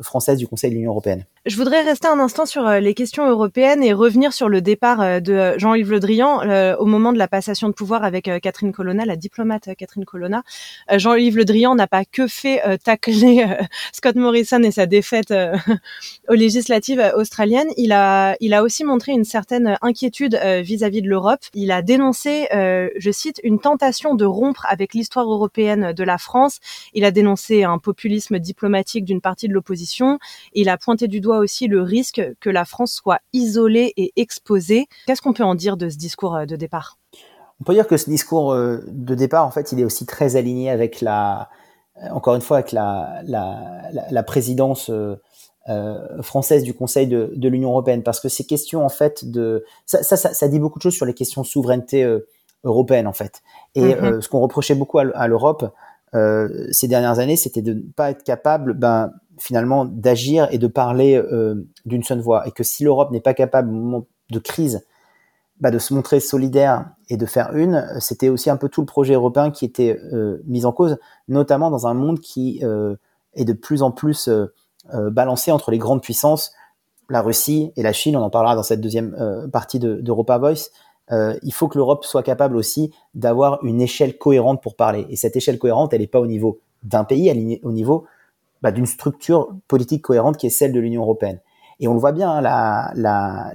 française 0.01 0.39
du 0.39 0.47
Conseil 0.47 0.71
de 0.71 0.75
l'Union 0.75 0.91
européenne. 0.91 1.25
Je 1.45 1.57
voudrais 1.57 1.83
rester 1.83 2.07
un 2.07 2.19
instant 2.19 2.47
sur 2.47 2.65
euh, 2.65 2.79
les 2.79 2.95
questions 2.95 3.29
européennes 3.29 3.83
et 3.83 3.93
revenir 3.93 4.33
sur 4.33 4.49
le 4.49 4.61
départ 4.61 4.99
euh, 4.99 5.19
de 5.19 5.33
euh, 5.33 5.59
Jean-Yves 5.59 5.91
Le 5.91 5.99
Drian 5.99 6.39
au 6.79 6.85
moment 6.87 7.13
de 7.13 7.19
la 7.19 7.27
passation 7.27 7.69
de 7.69 7.73
pouvoir 7.73 8.03
avec 8.03 8.23
Catherine 8.41 8.71
Colonna, 8.71 9.05
la 9.05 9.15
diplomate 9.15 9.69
Catherine 9.77 10.05
Colonna. 10.05 10.43
Jean-Yves 10.91 11.37
Le 11.37 11.45
Drian 11.45 11.75
n'a 11.75 11.85
pas 11.85 12.03
que 12.03 12.27
fait 12.27 12.61
tacler 12.83 13.45
Scott 13.93 14.15
Morrison 14.15 14.61
et 14.63 14.71
sa 14.71 14.85
défaite 14.85 15.33
aux 16.29 16.33
législatives 16.33 17.11
australiennes. 17.15 17.67
Il 17.77 17.91
a, 17.91 18.35
il 18.39 18.53
a 18.53 18.63
aussi 18.63 18.83
montré 18.83 19.11
une 19.11 19.23
certaine 19.23 19.77
inquiétude 19.81 20.39
vis-à-vis 20.61 21.01
de 21.01 21.07
l'Europe. 21.07 21.41
Il 21.53 21.71
a 21.71 21.81
dénoncé, 21.81 22.47
je 22.51 23.11
cite, 23.11 23.39
une 23.43 23.59
tentation 23.59 24.15
de 24.15 24.25
rompre 24.25 24.65
avec 24.69 24.93
l'histoire 24.93 25.29
européenne 25.31 25.93
de 25.93 26.03
la 26.03 26.17
France. 26.17 26.59
Il 26.93 27.05
a 27.05 27.11
dénoncé 27.11 27.63
un 27.63 27.77
populisme 27.77 28.39
diplomatique 28.39 29.05
d'une 29.05 29.21
partie 29.21 29.47
de 29.47 29.53
l'opposition. 29.53 30.19
Il 30.53 30.69
a 30.69 30.77
pointé 30.77 31.07
du 31.07 31.19
doigt 31.21 31.34
aussi 31.37 31.67
le 31.67 31.81
risque 31.81 32.21
que 32.39 32.49
la 32.49 32.65
France 32.65 32.93
soit 32.93 33.19
isolée 33.33 33.93
et 33.97 34.13
exposée. 34.15 34.87
Qu'est-ce 35.07 35.21
qu'on 35.21 35.33
peut 35.33 35.43
en 35.43 35.55
dire 35.55 35.77
de 35.77 35.89
ce 35.89 35.97
discours 35.97 36.35
euh, 36.35 36.45
de 36.45 36.55
départ? 36.55 36.97
On 37.61 37.63
peut 37.63 37.73
dire 37.73 37.87
que 37.87 37.97
ce 37.97 38.09
discours 38.09 38.51
euh, 38.51 38.83
de 38.87 39.15
départ, 39.15 39.45
en 39.45 39.51
fait, 39.51 39.71
il 39.71 39.79
est 39.79 39.85
aussi 39.85 40.05
très 40.05 40.35
aligné 40.35 40.69
avec 40.69 41.01
la, 41.01 41.49
euh, 41.97 42.09
encore 42.11 42.35
une 42.35 42.41
fois, 42.41 42.57
avec 42.57 42.71
la, 42.71 43.21
la, 43.25 44.23
présidence 44.23 44.91
française 46.21 46.63
du 46.63 46.73
Conseil 46.73 47.07
de, 47.07 47.47
l'Union 47.47 47.71
européenne, 47.71 48.03
parce 48.03 48.19
que 48.19 48.29
ces 48.29 48.43
questions, 48.43 48.85
en 48.85 48.89
fait, 48.89 49.25
de 49.25 49.65
ça, 49.85 50.03
ça, 50.03 50.47
dit 50.47 50.59
beaucoup 50.59 50.79
de 50.79 50.83
choses 50.83 50.93
sur 50.93 51.05
les 51.05 51.13
questions 51.13 51.41
de 51.41 51.47
souveraineté 51.47 52.05
européenne, 52.63 53.07
en 53.07 53.13
fait. 53.13 53.41
Et 53.73 53.93
mm-hmm. 53.93 54.21
ce 54.21 54.29
qu'on 54.29 54.41
reprochait 54.41 54.75
beaucoup 54.75 54.99
à, 54.99 55.27
l'Europe 55.27 55.73
ces 56.13 56.87
dernières 56.87 57.19
années, 57.19 57.35
c'était 57.35 57.63
de 57.63 57.73
ne 57.73 57.81
pas 57.95 58.11
être 58.11 58.23
capable, 58.23 58.73
ben, 58.73 59.11
finalement 59.37 59.85
d'agir 59.85 60.47
et 60.51 60.57
de 60.57 60.67
parler 60.67 61.15
euh, 61.15 61.67
d'une 61.85 62.03
seule 62.03 62.19
voix. 62.19 62.47
Et 62.47 62.51
que 62.51 62.63
si 62.63 62.83
l'Europe 62.83 63.11
n'est 63.11 63.21
pas 63.21 63.33
capable 63.33 63.69
au 63.69 63.73
moment 63.73 64.05
de 64.29 64.39
crise 64.39 64.85
bah, 65.59 65.71
de 65.71 65.79
se 65.79 65.93
montrer 65.93 66.19
solidaire 66.19 66.89
et 67.09 67.17
de 67.17 67.25
faire 67.25 67.55
une, 67.55 67.87
c'était 67.99 68.29
aussi 68.29 68.49
un 68.49 68.57
peu 68.57 68.69
tout 68.69 68.81
le 68.81 68.87
projet 68.87 69.13
européen 69.13 69.51
qui 69.51 69.65
était 69.65 69.99
euh, 70.13 70.41
mis 70.45 70.65
en 70.65 70.71
cause, 70.71 70.97
notamment 71.27 71.69
dans 71.69 71.87
un 71.87 71.93
monde 71.93 72.19
qui 72.19 72.59
euh, 72.63 72.95
est 73.33 73.45
de 73.45 73.53
plus 73.53 73.81
en 73.81 73.91
plus 73.91 74.29
balancé 74.93 75.51
entre 75.51 75.71
les 75.71 75.79
grandes 75.79 76.03
puissances, 76.03 76.53
la 77.09 77.23
Russie 77.23 77.73
et 77.75 77.81
la 77.81 77.91
Chine. 77.91 78.15
On 78.15 78.21
en 78.21 78.29
parlera 78.29 78.55
dans 78.55 78.61
cette 78.61 78.81
deuxième 78.81 79.49
partie 79.51 79.79
d'Europa 79.79 80.37
Voice. 80.37 80.69
il 81.09 81.51
faut 81.51 81.67
que 81.67 81.79
l'Europe 81.79 82.05
soit 82.05 82.21
capable 82.21 82.55
aussi 82.55 82.93
d'avoir 83.15 83.63
une 83.63 83.81
échelle 83.81 84.15
cohérente 84.19 84.61
pour 84.61 84.75
parler. 84.75 85.07
Et 85.09 85.15
cette 85.15 85.35
échelle 85.35 85.57
cohérente, 85.57 85.91
elle 85.91 86.01
n'est 86.01 86.07
pas 86.07 86.19
au 86.19 86.27
niveau 86.27 86.59
d'un 86.83 87.03
pays, 87.03 87.27
elle 87.27 87.39
est 87.39 87.59
au 87.63 87.71
niveau 87.71 88.05
bah, 88.65 88.71
d'une 88.71 88.87
structure 88.87 89.49
politique 89.67 90.01
cohérente 90.01 90.37
qui 90.37 90.47
est 90.47 90.49
celle 90.49 90.73
de 90.73 90.79
l'Union 90.79 91.03
européenne. 91.03 91.39
Et 91.79 91.87
on 91.87 91.93
le 91.93 91.99
voit 91.99 92.13
bien, 92.13 92.31
hein, 92.31 93.51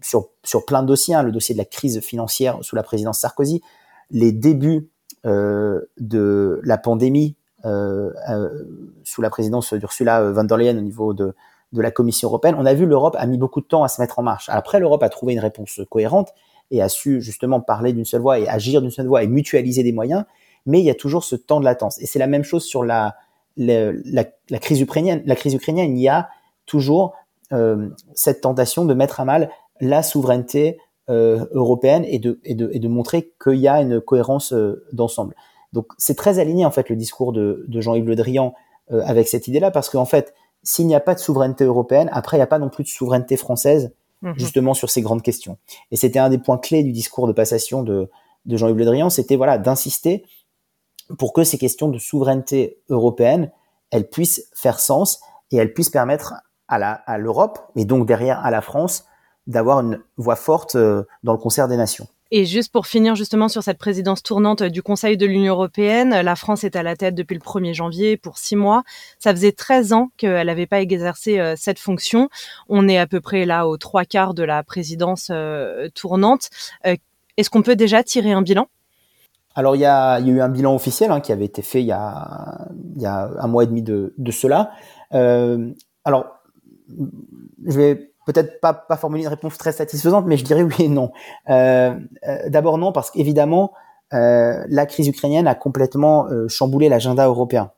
sur, 0.00 0.30
sur 0.42 0.66
plein 0.66 0.82
de 0.82 0.88
dossiers, 0.88 1.14
hein, 1.14 1.22
le 1.22 1.30
dossier 1.30 1.54
de 1.54 1.58
la 1.58 1.64
crise 1.64 2.00
financière 2.00 2.58
sous 2.62 2.74
la 2.74 2.82
présidence 2.82 3.20
Sarkozy, 3.20 3.62
les 4.10 4.32
débuts 4.32 4.90
euh, 5.24 5.82
de 6.00 6.60
la 6.64 6.78
pandémie 6.78 7.36
euh, 7.64 8.10
euh, 8.28 8.64
sous 9.04 9.22
la 9.22 9.30
présidence 9.30 9.72
d'Ursula 9.72 10.32
von 10.32 10.42
der 10.42 10.56
Leyen 10.56 10.76
au 10.76 10.80
niveau 10.80 11.14
de, 11.14 11.36
de 11.72 11.80
la 11.80 11.92
Commission 11.92 12.26
européenne, 12.26 12.56
on 12.58 12.66
a 12.66 12.74
vu 12.74 12.86
l'Europe 12.86 13.14
a 13.20 13.26
mis 13.26 13.38
beaucoup 13.38 13.60
de 13.60 13.66
temps 13.66 13.84
à 13.84 13.88
se 13.88 14.00
mettre 14.00 14.18
en 14.18 14.24
marche. 14.24 14.48
Après, 14.48 14.80
l'Europe 14.80 15.04
a 15.04 15.10
trouvé 15.10 15.32
une 15.34 15.38
réponse 15.38 15.80
cohérente 15.88 16.34
et 16.72 16.82
a 16.82 16.88
su 16.88 17.22
justement 17.22 17.60
parler 17.60 17.92
d'une 17.92 18.04
seule 18.04 18.22
voix 18.22 18.40
et 18.40 18.48
agir 18.48 18.80
d'une 18.80 18.90
seule 18.90 19.06
voix 19.06 19.22
et 19.22 19.28
mutualiser 19.28 19.84
des 19.84 19.92
moyens, 19.92 20.24
mais 20.66 20.80
il 20.80 20.84
y 20.84 20.90
a 20.90 20.96
toujours 20.96 21.22
ce 21.22 21.36
temps 21.36 21.60
de 21.60 21.64
latence. 21.64 22.00
Et 22.00 22.06
c'est 22.06 22.18
la 22.18 22.26
même 22.26 22.42
chose 22.42 22.64
sur 22.64 22.82
la, 22.82 23.14
la, 23.58 24.24
la, 24.50 24.58
crise 24.58 24.80
ukrainienne, 24.80 25.22
la 25.26 25.36
crise 25.36 25.52
ukrainienne, 25.54 25.96
il 25.96 26.02
y 26.02 26.08
a 26.08 26.30
toujours 26.66 27.14
cette 28.14 28.42
tentation 28.42 28.84
de 28.84 28.92
mettre 28.92 29.20
à 29.20 29.24
mal 29.24 29.50
la 29.80 30.02
souveraineté 30.02 30.78
européenne 31.08 32.04
et 32.06 32.18
de, 32.18 32.40
et, 32.44 32.54
de, 32.54 32.70
et 32.72 32.78
de 32.78 32.88
montrer 32.88 33.32
qu'il 33.42 33.56
y 33.56 33.68
a 33.68 33.80
une 33.80 34.00
cohérence 34.00 34.54
d'ensemble. 34.92 35.34
Donc 35.72 35.86
c'est 35.96 36.14
très 36.16 36.38
aligné 36.38 36.66
en 36.66 36.70
fait 36.70 36.90
le 36.90 36.96
discours 36.96 37.32
de, 37.32 37.64
de 37.66 37.80
Jean-Yves 37.80 38.06
Le 38.06 38.16
Drian 38.16 38.54
avec 38.90 39.28
cette 39.28 39.48
idée-là 39.48 39.70
parce 39.70 39.88
qu'en 39.88 40.04
fait 40.04 40.34
s'il 40.62 40.86
n'y 40.86 40.94
a 40.94 41.00
pas 41.00 41.14
de 41.14 41.20
souveraineté 41.20 41.64
européenne, 41.64 42.08
après 42.12 42.36
il 42.36 42.40
n'y 42.40 42.44
a 42.44 42.48
pas 42.48 42.58
non 42.58 42.68
plus 42.68 42.84
de 42.84 42.88
souveraineté 42.88 43.36
française 43.36 43.92
mhm. 44.22 44.34
justement 44.36 44.74
sur 44.74 44.90
ces 44.90 45.02
grandes 45.02 45.22
questions. 45.22 45.58
Et 45.90 45.96
c'était 45.96 46.18
un 46.18 46.30
des 46.30 46.38
points 46.38 46.58
clés 46.58 46.82
du 46.82 46.92
discours 46.92 47.26
de 47.26 47.32
passation 47.32 47.82
de, 47.82 48.10
de 48.46 48.56
Jean-Yves 48.56 48.76
Le 48.76 48.84
Drian, 48.84 49.10
c'était 49.10 49.36
voilà 49.36 49.58
d'insister 49.58 50.24
pour 51.16 51.32
que 51.32 51.44
ces 51.44 51.58
questions 51.58 51.88
de 51.88 51.98
souveraineté 51.98 52.80
européenne, 52.88 53.50
elles 53.90 54.08
puissent 54.08 54.48
faire 54.54 54.80
sens 54.80 55.20
et 55.50 55.56
elles 55.56 55.72
puissent 55.72 55.90
permettre 55.90 56.34
à 56.68 57.16
l'Europe, 57.16 57.58
et 57.76 57.86
donc 57.86 58.06
derrière 58.06 58.44
à 58.44 58.50
la 58.50 58.60
France, 58.60 59.06
d'avoir 59.46 59.80
une 59.80 60.00
voix 60.18 60.36
forte 60.36 60.74
euh, 60.74 61.02
dans 61.24 61.32
le 61.32 61.38
concert 61.38 61.66
des 61.66 61.78
nations. 61.78 62.06
Et 62.30 62.44
juste 62.44 62.70
pour 62.70 62.86
finir 62.86 63.14
justement 63.14 63.48
sur 63.48 63.62
cette 63.62 63.78
présidence 63.78 64.22
tournante 64.22 64.62
du 64.62 64.82
Conseil 64.82 65.16
de 65.16 65.24
l'Union 65.24 65.54
européenne, 65.54 66.10
la 66.10 66.36
France 66.36 66.62
est 66.62 66.76
à 66.76 66.82
la 66.82 66.94
tête 66.94 67.14
depuis 67.14 67.32
le 67.32 67.40
1er 67.40 67.72
janvier 67.72 68.18
pour 68.18 68.36
six 68.36 68.54
mois. 68.54 68.82
Ça 69.18 69.30
faisait 69.30 69.52
13 69.52 69.94
ans 69.94 70.10
qu'elle 70.18 70.46
n'avait 70.46 70.66
pas 70.66 70.82
exercé 70.82 71.38
euh, 71.40 71.54
cette 71.56 71.78
fonction. 71.78 72.28
On 72.68 72.86
est 72.86 72.98
à 72.98 73.06
peu 73.06 73.22
près 73.22 73.46
là 73.46 73.66
aux 73.66 73.78
trois 73.78 74.04
quarts 74.04 74.34
de 74.34 74.42
la 74.42 74.62
présidence 74.62 75.28
euh, 75.30 75.88
tournante. 75.94 76.50
Est-ce 76.84 77.48
qu'on 77.48 77.62
peut 77.62 77.76
déjà 77.76 78.02
tirer 78.02 78.32
un 78.32 78.42
bilan? 78.42 78.68
Alors 79.58 79.74
il 79.74 79.80
y, 79.80 79.86
a, 79.86 80.20
eu 80.20 80.40
un 80.40 80.48
bilan 80.48 80.72
officiel 80.72 81.10
hein, 81.10 81.18
qui 81.20 81.32
avait 81.32 81.44
été 81.44 81.62
fait 81.62 81.80
il 81.80 81.86
y 81.86 81.90
a, 81.90 82.68
un 83.02 83.48
mois 83.48 83.64
et 83.64 83.66
demi 83.66 83.82
de, 83.82 84.14
cela. 84.30 84.70
Euh, 85.14 85.72
alors 86.04 86.26
je 87.66 87.76
vais 87.76 88.12
peut-être 88.24 88.60
pas, 88.60 88.86
formuler 88.96 89.24
une 89.24 89.28
réponse 89.28 89.58
très 89.58 89.72
satisfaisante, 89.72 90.26
mais 90.26 90.36
je 90.36 90.44
dirais 90.44 90.62
oui 90.62 90.76
et 90.78 90.88
non. 90.88 91.10
Euh, 91.50 91.92
euh, 92.28 92.48
d'abord 92.48 92.78
non 92.78 92.92
parce 92.92 93.10
qu'évidemment 93.10 93.72
la 94.12 94.86
crise 94.86 95.08
ukrainienne 95.08 95.48
a 95.48 95.56
complètement 95.56 96.28
chamboulé 96.46 96.88
l'agenda 96.88 97.26
européen. 97.26 97.72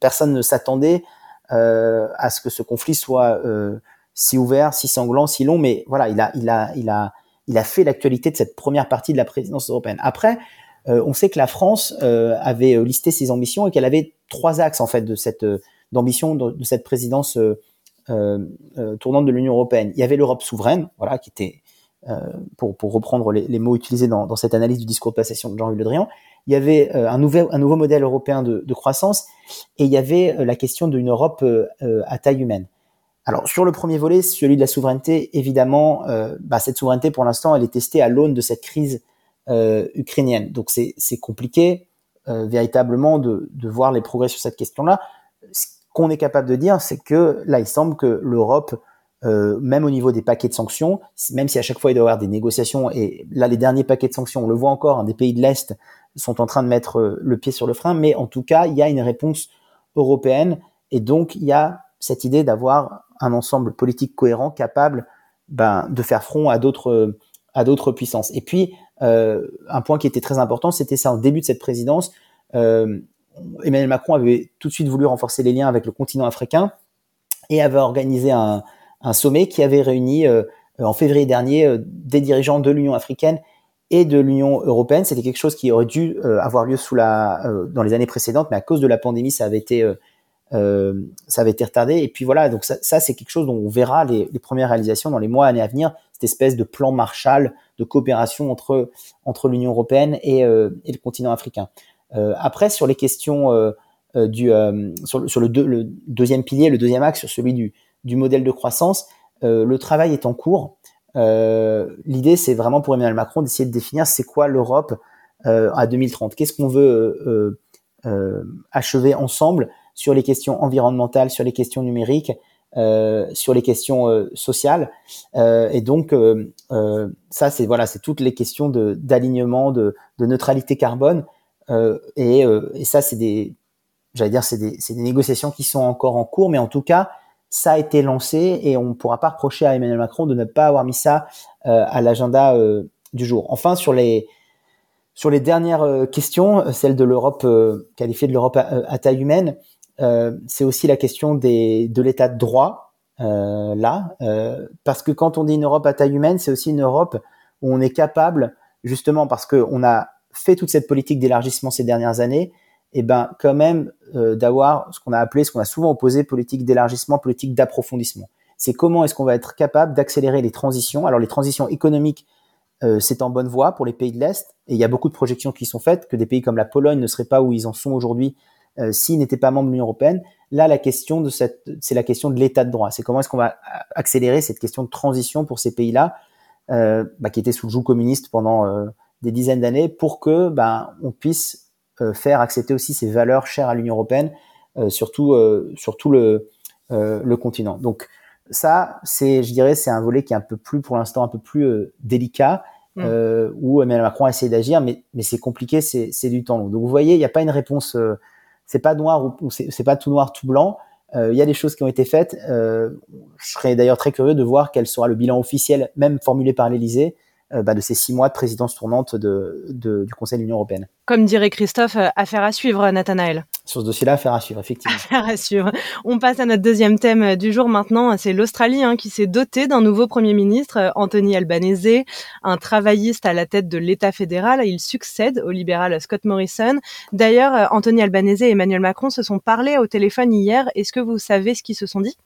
personne 0.00 0.32
ne 0.32 0.42
s'attendait 0.42 1.04
à 1.48 2.28
ce 2.28 2.40
que 2.40 2.50
ce 2.50 2.64
conflit 2.64 2.96
soit 2.96 3.40
si 4.14 4.36
ouvert, 4.36 4.74
si 4.74 4.88
sanglant, 4.88 5.28
si 5.28 5.44
long, 5.44 5.58
mais 5.58 5.84
voilà, 5.86 6.08
il 6.08 6.20
a, 6.20 6.32
il 6.34 6.50
a, 6.50 6.72
il 6.74 6.90
a 6.90 7.12
il 7.46 7.58
a 7.58 7.64
fait 7.64 7.84
l'actualité 7.84 8.30
de 8.30 8.36
cette 8.36 8.56
première 8.56 8.88
partie 8.88 9.12
de 9.12 9.16
la 9.16 9.24
présidence 9.24 9.70
européenne. 9.70 9.98
Après, 10.00 10.38
euh, 10.88 11.02
on 11.06 11.12
sait 11.12 11.28
que 11.28 11.38
la 11.38 11.46
France 11.46 11.94
euh, 12.02 12.36
avait 12.40 12.74
euh, 12.74 12.82
listé 12.82 13.10
ses 13.10 13.30
ambitions 13.30 13.66
et 13.66 13.70
qu'elle 13.70 13.84
avait 13.84 14.14
trois 14.28 14.60
axes 14.60 14.80
en 14.80 14.86
fait 14.86 15.02
de 15.02 15.14
cette 15.14 15.44
d'ambition 15.92 16.34
de, 16.34 16.64
cette 16.64 16.82
présidence 16.82 17.38
tournante 18.06 19.24
de 19.24 19.30
l'Union 19.30 19.52
européenne. 19.52 19.92
Il 19.94 20.00
y 20.00 20.02
avait 20.02 20.16
l'Europe 20.16 20.42
souveraine, 20.42 20.88
voilà, 20.98 21.18
qui 21.18 21.30
était 21.30 21.62
pour, 22.56 22.76
pour 22.76 22.92
reprendre 22.92 23.30
les, 23.30 23.58
mots 23.60 23.76
utilisés 23.76 24.08
dans, 24.08 24.26
dans, 24.26 24.34
cette 24.34 24.52
analyse 24.52 24.78
du 24.78 24.84
discours 24.84 25.12
de 25.12 25.16
passation 25.16 25.48
de 25.48 25.56
Jean-Yves 25.56 25.78
Le 25.78 25.84
Drian, 25.84 26.08
il 26.48 26.54
y 26.54 26.56
avait 26.56 26.92
un, 26.92 27.18
nouvel, 27.18 27.46
un 27.52 27.58
nouveau 27.58 27.76
modèle 27.76 28.02
européen 28.02 28.42
de, 28.42 28.64
de, 28.66 28.74
croissance 28.74 29.26
et 29.78 29.84
il 29.84 29.90
y 29.90 29.96
avait 29.96 30.34
la 30.44 30.56
question 30.56 30.88
d'une 30.88 31.08
Europe 31.08 31.44
à 31.80 32.18
taille 32.18 32.42
humaine. 32.42 32.66
Alors 33.26 33.48
sur 33.48 33.64
le 33.64 33.72
premier 33.72 33.98
volet, 33.98 34.22
celui 34.22 34.56
de 34.56 34.60
la 34.60 34.66
souveraineté, 34.66 35.36
évidemment, 35.36 36.06
euh, 36.08 36.36
bah, 36.40 36.60
cette 36.60 36.76
souveraineté 36.76 37.10
pour 37.10 37.24
l'instant, 37.24 37.54
elle 37.54 37.64
est 37.64 37.72
testée 37.72 38.00
à 38.00 38.08
l'aune 38.08 38.34
de 38.34 38.40
cette 38.40 38.62
crise 38.62 39.02
euh, 39.48 39.88
ukrainienne. 39.94 40.52
Donc 40.52 40.70
c'est 40.70 41.18
compliqué 41.18 41.88
euh, 42.28 42.46
véritablement 42.46 43.18
de, 43.18 43.48
de, 43.52 43.68
voir 43.68 43.92
les 43.92 44.00
progrès 44.00 44.28
sur 44.28 44.40
cette 44.40 44.56
question-là. 44.56 45.00
Ce 45.52 45.66
qu'on 45.92 46.10
est 46.10 46.16
capable 46.16 46.48
de 46.48 46.56
dire, 46.56 46.80
c'est 46.80 46.98
que 46.98 47.42
là, 47.46 47.60
il 47.60 47.66
semble 47.66 47.96
que 47.96 48.20
l'Europe, 48.22 48.80
euh, 49.24 49.58
même 49.60 49.84
au 49.84 49.90
niveau 49.90 50.12
des 50.12 50.22
paquets 50.22 50.48
de 50.48 50.52
sanctions, 50.52 51.00
même 51.32 51.48
si 51.48 51.58
à 51.58 51.62
chaque 51.62 51.78
fois 51.78 51.90
il 51.90 51.94
doit 51.94 52.02
y 52.02 52.06
avoir 52.06 52.18
des 52.18 52.28
négociations, 52.28 52.90
et 52.90 53.26
là 53.30 53.48
les 53.48 53.56
derniers 53.56 53.82
paquets 53.82 54.08
de 54.08 54.12
sanctions, 54.12 54.44
on 54.44 54.48
le 54.48 54.54
voit 54.54 54.70
encore, 54.70 54.98
hein, 54.98 55.04
des 55.04 55.14
pays 55.14 55.32
de 55.32 55.40
l'Est 55.40 55.74
sont 56.16 56.40
en 56.40 56.46
train 56.46 56.62
de 56.62 56.68
mettre 56.68 56.98
euh, 56.98 57.18
le 57.22 57.38
pied 57.38 57.52
sur 57.52 57.66
le 57.66 57.74
frein, 57.74 57.94
mais 57.94 58.14
en 58.14 58.26
tout 58.26 58.42
cas, 58.42 58.66
il 58.66 58.74
y 58.74 58.82
a 58.82 58.88
une 58.88 59.00
réponse 59.00 59.48
européenne, 59.96 60.58
et 60.90 61.00
donc 61.00 61.34
il 61.34 61.44
y 61.44 61.52
a 61.52 61.80
cette 61.98 62.24
idée 62.24 62.44
d'avoir 62.44 63.05
un 63.20 63.32
ensemble 63.32 63.72
politique 63.72 64.14
cohérent 64.14 64.50
capable 64.50 65.06
ben, 65.48 65.86
de 65.90 66.02
faire 66.02 66.22
front 66.22 66.48
à 66.48 66.58
d'autres 66.58 67.92
puissances. 67.92 68.30
Et 68.34 68.40
puis 68.40 68.74
euh, 69.02 69.46
un 69.68 69.80
point 69.82 69.98
qui 69.98 70.06
était 70.06 70.20
très 70.20 70.38
important, 70.38 70.70
c'était 70.70 70.96
ça 70.96 71.12
au 71.12 71.18
début 71.18 71.40
de 71.40 71.44
cette 71.44 71.58
présidence. 71.58 72.12
Euh, 72.54 73.00
Emmanuel 73.62 73.88
Macron 73.88 74.14
avait 74.14 74.50
tout 74.58 74.68
de 74.68 74.72
suite 74.72 74.88
voulu 74.88 75.06
renforcer 75.06 75.42
les 75.42 75.52
liens 75.52 75.68
avec 75.68 75.84
le 75.84 75.92
continent 75.92 76.24
africain 76.24 76.72
et 77.50 77.60
avait 77.60 77.78
organisé 77.78 78.32
un, 78.32 78.62
sommet 79.12 79.46
qui 79.46 79.62
avait 79.62 79.82
réuni 79.82 80.26
euh, 80.26 80.42
en 80.80 80.92
février 80.92 81.26
dernier 81.26 81.76
des 81.78 82.20
dirigeants 82.20 82.58
de 82.58 82.70
l'Union 82.70 82.94
africaine 82.94 83.38
et 83.90 84.04
de 84.04 84.18
l'Union 84.18 84.60
européenne. 84.62 85.04
C'était 85.04 85.22
quelque 85.22 85.36
chose 85.36 85.54
qui 85.54 85.70
aurait 85.70 85.86
dû 85.86 86.18
avoir 86.40 86.64
lieu 86.64 86.76
sous 86.76 86.96
la, 86.96 87.40
dans 87.70 87.84
les 87.84 87.92
années 87.92 88.06
précédentes, 88.06 88.48
mais 88.50 88.56
à 88.56 88.60
cause 88.60 88.80
de 88.80 88.88
la 88.88 88.98
pandémie, 88.98 89.30
ça 89.30 89.44
avait 89.44 89.58
été 89.58 89.88
euh, 90.52 91.02
ça 91.26 91.40
avait 91.40 91.50
été 91.50 91.64
retardé. 91.64 91.96
Et 91.98 92.08
puis 92.08 92.24
voilà, 92.24 92.48
donc 92.48 92.64
ça, 92.64 92.76
ça 92.80 93.00
c'est 93.00 93.14
quelque 93.14 93.30
chose 93.30 93.46
dont 93.46 93.56
on 93.56 93.68
verra 93.68 94.04
les, 94.04 94.28
les, 94.32 94.38
premières 94.38 94.68
réalisations 94.68 95.10
dans 95.10 95.18
les 95.18 95.28
mois, 95.28 95.46
années 95.46 95.60
à 95.60 95.66
venir, 95.66 95.94
cette 96.12 96.24
espèce 96.24 96.56
de 96.56 96.64
plan 96.64 96.92
Marshall 96.92 97.54
de 97.78 97.84
coopération 97.84 98.50
entre 98.50 98.90
entre 99.24 99.48
l'Union 99.48 99.72
européenne 99.72 100.18
et, 100.22 100.44
euh, 100.44 100.70
et, 100.84 100.92
le 100.92 100.98
continent 100.98 101.32
africain. 101.32 101.68
Euh, 102.14 102.34
après, 102.38 102.70
sur 102.70 102.86
les 102.86 102.94
questions 102.94 103.52
euh, 103.52 103.72
euh, 104.14 104.28
du 104.28 104.50
sur, 105.04 105.18
le, 105.18 105.28
sur 105.28 105.40
le, 105.40 105.48
le, 105.48 105.84
deuxième 106.06 106.44
pilier, 106.44 106.70
le 106.70 106.78
deuxième 106.78 107.02
axe, 107.02 107.20
sur 107.20 107.28
celui 107.28 107.52
du, 107.52 107.74
du 108.04 108.16
modèle 108.16 108.44
de 108.44 108.50
croissance, 108.50 109.08
le 109.42 109.76
travail 109.76 110.12
est 110.12 110.26
en 110.26 110.32
cours. 110.34 110.78
L'idée, 111.14 112.36
c'est 112.36 112.54
vraiment 112.54 112.80
pour 112.80 112.94
Emmanuel 112.94 113.14
Macron 113.14 113.42
d'essayer 113.42 113.66
de 113.66 113.72
définir 113.72 114.06
c'est 114.06 114.22
quoi 114.22 114.48
l'Europe 114.48 114.94
à 115.44 115.86
2030. 115.86 116.34
Qu'est-ce 116.34 116.54
qu'on 116.54 116.68
veut 116.68 117.60
achever 118.72 119.14
ensemble 119.14 119.68
sur 119.96 120.14
les 120.14 120.22
questions 120.22 120.62
environnementales, 120.62 121.30
sur 121.30 121.42
les 121.42 121.52
questions 121.52 121.82
numériques, 121.82 122.30
euh, 122.76 123.26
sur 123.32 123.54
les 123.54 123.62
questions 123.62 124.08
euh, 124.08 124.30
sociales. 124.34 124.92
Euh, 125.34 125.70
et 125.70 125.80
donc, 125.80 126.12
euh, 126.12 126.52
euh, 126.70 127.08
ça, 127.30 127.50
c'est 127.50 127.66
voilà, 127.66 127.86
c'est 127.86 128.00
toutes 128.00 128.20
les 128.20 128.34
questions 128.34 128.68
d'alignement, 128.68 129.72
de, 129.72 129.96
de, 130.18 130.26
neutralité 130.26 130.76
carbone. 130.76 131.24
Et, 132.16 132.44
et, 132.74 132.84
ça, 132.84 133.00
c'est 133.02 133.16
des, 133.16 133.54
j'allais 134.14 134.30
dire, 134.30 134.44
c'est 134.44 134.58
des, 134.58 134.76
des 134.76 135.02
négociations 135.02 135.50
qui 135.50 135.64
sont 135.64 135.80
encore 135.80 136.16
en 136.16 136.24
cours, 136.24 136.48
mais 136.48 136.58
en 136.58 136.68
tout 136.68 136.82
cas, 136.82 137.10
ça 137.50 137.72
a 137.72 137.78
été 137.78 138.02
lancé 138.02 138.60
et 138.62 138.76
on 138.76 138.84
ne 138.84 138.92
pourra 138.92 139.18
pas 139.18 139.30
reprocher 139.30 139.66
à 139.66 139.74
Emmanuel 139.74 139.98
Macron 139.98 140.26
de 140.26 140.34
ne 140.34 140.44
pas 140.44 140.66
avoir 140.66 140.84
mis 140.84 140.94
ça 140.94 141.26
à 141.64 142.00
l'agenda 142.02 142.56
du 143.14 143.24
jour. 143.24 143.46
Enfin, 143.48 143.74
sur 143.74 143.92
les 143.92 144.28
sur 145.14 145.28
les 145.28 145.40
dernières 145.40 146.06
questions, 146.12 146.72
celle 146.72 146.94
de 146.94 147.02
l'Europe 147.02 147.44
qualifiée 147.96 148.28
de 148.28 148.32
l'Europe 148.32 148.56
à, 148.56 148.98
taille 148.98 149.20
humaine, 149.20 149.56
euh, 149.56 149.75
c'est 149.98 150.64
aussi 150.64 150.86
la 150.86 150.96
question 150.96 151.34
de 151.34 152.02
l'état 152.02 152.28
de 152.28 152.38
droit 152.38 152.86
euh, 153.20 153.74
là, 153.74 154.16
euh, 154.20 154.66
parce 154.84 155.02
que 155.02 155.10
quand 155.10 155.38
on 155.38 155.44
dit 155.44 155.54
une 155.54 155.64
Europe 155.64 155.86
à 155.86 155.94
taille 155.94 156.14
humaine, 156.14 156.38
c'est 156.38 156.50
aussi 156.50 156.70
une 156.70 156.82
Europe 156.82 157.18
où 157.62 157.74
on 157.74 157.80
est 157.80 157.90
capable, 157.90 158.54
justement 158.84 159.26
parce 159.26 159.46
qu'on 159.46 159.82
a 159.82 160.08
fait 160.32 160.54
toute 160.54 160.70
cette 160.70 160.86
politique 160.86 161.18
d'élargissement 161.18 161.70
ces 161.70 161.84
dernières 161.84 162.20
années, 162.20 162.52
et 162.92 163.00
eh 163.00 163.02
ben 163.02 163.30
quand 163.40 163.52
même 163.52 163.92
d'avoir 164.14 164.88
ce 164.94 165.00
qu'on 165.00 165.12
a 165.12 165.18
appelé, 165.18 165.44
ce 165.44 165.50
qu'on 165.50 165.60
a 165.60 165.64
souvent 165.64 165.90
opposé, 165.90 166.24
politique 166.24 166.64
d'élargissement, 166.64 167.18
politique 167.18 167.54
d'approfondissement. 167.54 168.30
C'est 168.58 168.72
comment 168.72 169.04
est-ce 169.04 169.14
qu'on 169.14 169.24
va 169.24 169.34
être 169.34 169.54
capable 169.54 169.92
d'accélérer 169.92 170.40
les 170.40 170.52
transitions. 170.52 171.06
Alors 171.06 171.18
les 171.18 171.26
transitions 171.26 171.68
économiques, 171.68 172.26
c'est 173.00 173.22
en 173.22 173.28
bonne 173.28 173.48
voie 173.48 173.72
pour 173.72 173.84
les 173.84 173.92
pays 173.92 174.12
de 174.12 174.20
l'Est, 174.20 174.54
et 174.68 174.74
il 174.74 174.78
y 174.78 174.84
a 174.84 174.88
beaucoup 174.88 175.08
de 175.08 175.14
projections 175.14 175.52
qui 175.52 175.66
sont 175.66 175.80
faites 175.80 176.08
que 176.08 176.16
des 176.16 176.26
pays 176.26 176.40
comme 176.42 176.56
la 176.56 176.64
Pologne 176.64 177.00
ne 177.00 177.06
seraient 177.06 177.24
pas 177.24 177.42
où 177.42 177.52
ils 177.52 177.66
en 177.66 177.72
sont 177.72 177.90
aujourd'hui 177.90 178.36
euh, 178.78 178.92
s'ils 178.92 179.18
n'étaient 179.18 179.36
pas 179.36 179.50
membres 179.50 179.68
de 179.68 179.72
l'Union 179.72 179.84
européenne. 179.84 180.22
Là, 180.50 180.68
la 180.68 180.78
question 180.78 181.20
de 181.20 181.30
cette, 181.30 181.68
c'est 181.80 181.94
la 181.94 182.02
question 182.02 182.30
de 182.30 182.38
l'état 182.38 182.64
de 182.64 182.70
droit. 182.70 182.90
C'est 182.90 183.02
comment 183.02 183.20
est-ce 183.20 183.28
qu'on 183.28 183.36
va 183.36 183.56
accélérer 183.94 184.40
cette 184.40 184.58
question 184.58 184.82
de 184.84 184.88
transition 184.88 185.44
pour 185.44 185.58
ces 185.58 185.74
pays-là, 185.74 186.16
euh, 186.70 187.04
bah, 187.18 187.30
qui 187.30 187.40
étaient 187.40 187.52
sous 187.52 187.66
le 187.66 187.72
joug 187.72 187.82
communiste 187.82 188.30
pendant 188.30 188.66
euh, 188.66 188.86
des 189.22 189.32
dizaines 189.32 189.60
d'années, 189.60 189.88
pour 189.88 190.20
que 190.20 190.48
bah, 190.48 190.94
on 191.02 191.10
puisse 191.10 191.70
euh, 192.00 192.12
faire 192.12 192.40
accepter 192.40 192.74
aussi 192.74 192.94
ces 192.94 193.10
valeurs 193.10 193.46
chères 193.46 193.68
à 193.68 193.74
l'Union 193.74 193.94
européenne, 193.94 194.30
surtout 194.88 195.34
sur 195.74 195.96
tout 195.96 196.10
le, 196.10 196.50
le 196.90 197.36
continent. 197.36 197.78
Donc 197.78 198.08
ça, 198.50 199.00
c'est, 199.04 199.42
je 199.42 199.52
dirais, 199.54 199.74
c'est 199.74 199.90
un 199.90 200.02
volet 200.02 200.22
qui 200.22 200.34
est 200.34 200.36
un 200.36 200.42
peu 200.42 200.58
plus, 200.58 200.82
pour 200.82 200.98
l'instant, 200.98 201.22
un 201.22 201.28
peu 201.28 201.38
plus 201.38 201.88
délicat. 202.00 202.62
Mmh. 202.96 203.02
Euh, 203.04 203.50
où 203.60 203.82
Emmanuel 203.82 204.02
Macron 204.02 204.24
a 204.24 204.30
essayé 204.30 204.48
d'agir, 204.48 204.80
mais, 204.80 205.02
mais 205.12 205.22
c'est 205.22 205.36
compliqué, 205.36 205.82
c'est, 205.82 206.12
c'est 206.12 206.30
du 206.30 206.44
temps 206.44 206.56
long. 206.56 206.68
Donc 206.68 206.80
vous 206.80 206.88
voyez, 206.88 207.14
il 207.14 207.18
n'y 207.18 207.26
a 207.26 207.28
pas 207.28 207.42
une 207.42 207.50
réponse 207.50 207.94
c'est 208.66 208.80
pas 208.80 208.94
noir 208.94 209.36
c'est 209.50 209.84
pas 209.84 209.96
tout 209.96 210.10
noir 210.10 210.32
tout 210.32 210.46
blanc. 210.46 210.78
Euh, 211.14 211.32
il 211.32 211.38
y 211.38 211.42
a 211.42 211.46
des 211.46 211.54
choses 211.54 211.76
qui 211.76 211.82
ont 211.82 211.86
été 211.86 212.04
faites. 212.04 212.36
Euh, 212.48 212.90
je 213.38 213.52
serais 213.52 213.76
d'ailleurs 213.76 213.96
très 213.96 214.12
curieux 214.12 214.34
de 214.34 214.42
voir 214.42 214.72
quel 214.72 214.86
sera 214.86 215.06
le 215.08 215.14
bilan 215.14 215.38
officiel, 215.38 215.90
même 215.96 216.18
formulé 216.22 216.52
par 216.52 216.68
l'Élysée, 216.68 217.16
euh, 217.52 217.62
bah, 217.62 217.74
de 217.74 217.80
ces 217.80 217.94
six 217.94 218.12
mois 218.12 218.28
de 218.28 218.34
présidence 218.34 218.74
tournante 218.74 219.14
du 219.14 220.14
Conseil 220.18 220.38
de 220.38 220.42
l'Union 220.42 220.56
européenne. 220.56 220.88
Comme 221.04 221.24
dirait 221.24 221.50
Christophe, 221.50 221.96
affaire 222.16 222.42
à 222.42 222.52
suivre, 222.52 222.90
Nathanaël. 222.90 223.46
Sur 223.66 223.80
ce 223.80 223.86
dossier-là, 223.86 224.14
affaire 224.14 224.32
à 224.32 224.40
suivre, 224.40 224.60
effectivement. 224.60 224.96
Affaire 224.96 225.28
à 225.28 225.36
suivre. 225.36 225.70
On 226.04 226.18
passe 226.18 226.40
à 226.40 226.46
notre 226.46 226.62
deuxième 226.62 226.98
thème 226.98 227.36
du 227.36 227.52
jour 227.52 227.68
maintenant. 227.68 228.16
C'est 228.16 228.32
l'Australie 228.32 228.82
hein, 228.82 228.96
qui 228.96 229.10
s'est 229.10 229.26
dotée 229.26 229.66
d'un 229.66 229.80
nouveau 229.80 230.06
Premier 230.06 230.32
ministre, 230.32 230.92
Anthony 230.94 231.36
Albanese, 231.36 232.04
un 232.42 232.56
travailliste 232.56 233.26
à 233.26 233.32
la 233.32 233.44
tête 233.44 233.68
de 233.68 233.78
l'État 233.78 234.12
fédéral. 234.12 234.62
Il 234.64 234.80
succède 234.80 235.42
au 235.44 235.50
libéral 235.50 236.00
Scott 236.00 236.24
Morrison. 236.24 236.78
D'ailleurs, 237.12 237.72
Anthony 237.72 238.02
Albanese 238.02 238.42
et 238.42 238.50
Emmanuel 238.50 238.80
Macron 238.80 239.10
se 239.10 239.22
sont 239.22 239.38
parlé 239.38 239.76
au 239.78 239.86
téléphone 239.86 240.32
hier. 240.32 240.68
Est-ce 240.74 240.92
que 240.92 241.00
vous 241.00 241.18
savez 241.18 241.54
ce 241.54 241.62
qu'ils 241.62 241.76
se 241.76 241.86
sont 241.86 242.00
dit? 242.00 242.16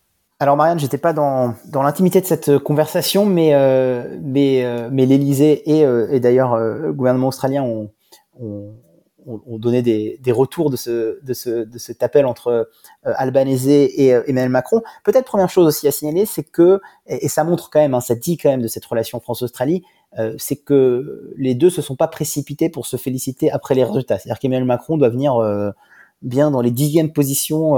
Alors 0.42 0.56
Marianne, 0.56 0.78
j'étais 0.78 0.99
pas 0.99 1.12
dans, 1.12 1.54
dans 1.66 1.82
l'intimité 1.82 2.23
de 2.23 2.26
cette 2.26 2.59
conversation, 2.59 3.26
mais 3.26 3.50
euh, 3.52 4.16
mais 4.23 4.64
euh, 4.64 4.88
mais 4.90 5.04
l'Élysée 5.04 5.70
et, 5.70 5.85
euh, 5.85 6.09
et 6.11 6.18
d'ailleurs 6.18 6.56
le 6.56 6.94
gouvernement 6.94 7.28
australien 7.28 7.62
ont, 7.62 7.90
ont, 8.40 8.73
ont 9.27 9.59
donné 9.59 9.83
des, 9.83 10.19
des, 10.23 10.33
retours 10.33 10.71
de 10.71 10.77
ce, 10.77 11.23
de, 11.23 11.35
ce, 11.35 11.65
de 11.65 11.79
cet 11.79 12.03
appel 12.03 12.27
entre 12.27 12.69
euh, 13.07 13.15
et 13.29 14.15
euh, 14.15 14.23
Emmanuel 14.27 14.50
Macron. 14.50 14.83
Peut-être 15.05 15.25
première 15.25 15.50
chose 15.50 15.67
aussi 15.67 15.87
à 15.89 15.93
signaler, 15.93 16.27
c'est 16.27 16.43
que, 16.43 16.81
et, 17.07 17.29
ça 17.29 17.45
montre 17.45 17.71
quand 17.71 17.81
même, 17.81 17.95
hein, 17.95 18.00
ça 18.00 18.15
dit 18.15 18.37
quand 18.37 18.50
même 18.50 18.62
de 18.62 18.69
cette 18.69 18.85
relation 18.85 19.21
France-Australie, 19.21 19.83
euh, 20.19 20.35
c'est 20.39 20.57
que 20.57 21.33
les 21.37 21.55
deux 21.55 21.71
se 21.71 21.83
sont 21.83 21.97
pas 21.97 22.09
précipités 22.09 22.69
pour 22.69 22.87
se 22.87 22.97
féliciter 22.97 23.50
après 23.50 23.75
les 23.75 23.85
résultats. 23.85 24.19
C'est-à-dire 24.19 24.39
qu'Emmanuel 24.39 24.65
Macron 24.67 24.97
doit 24.97 25.09
venir 25.09 25.37
euh, 25.37 25.71
bien 26.23 26.50
dans 26.50 26.61
les 26.61 26.71
dixièmes 26.71 27.12
positions 27.12 27.77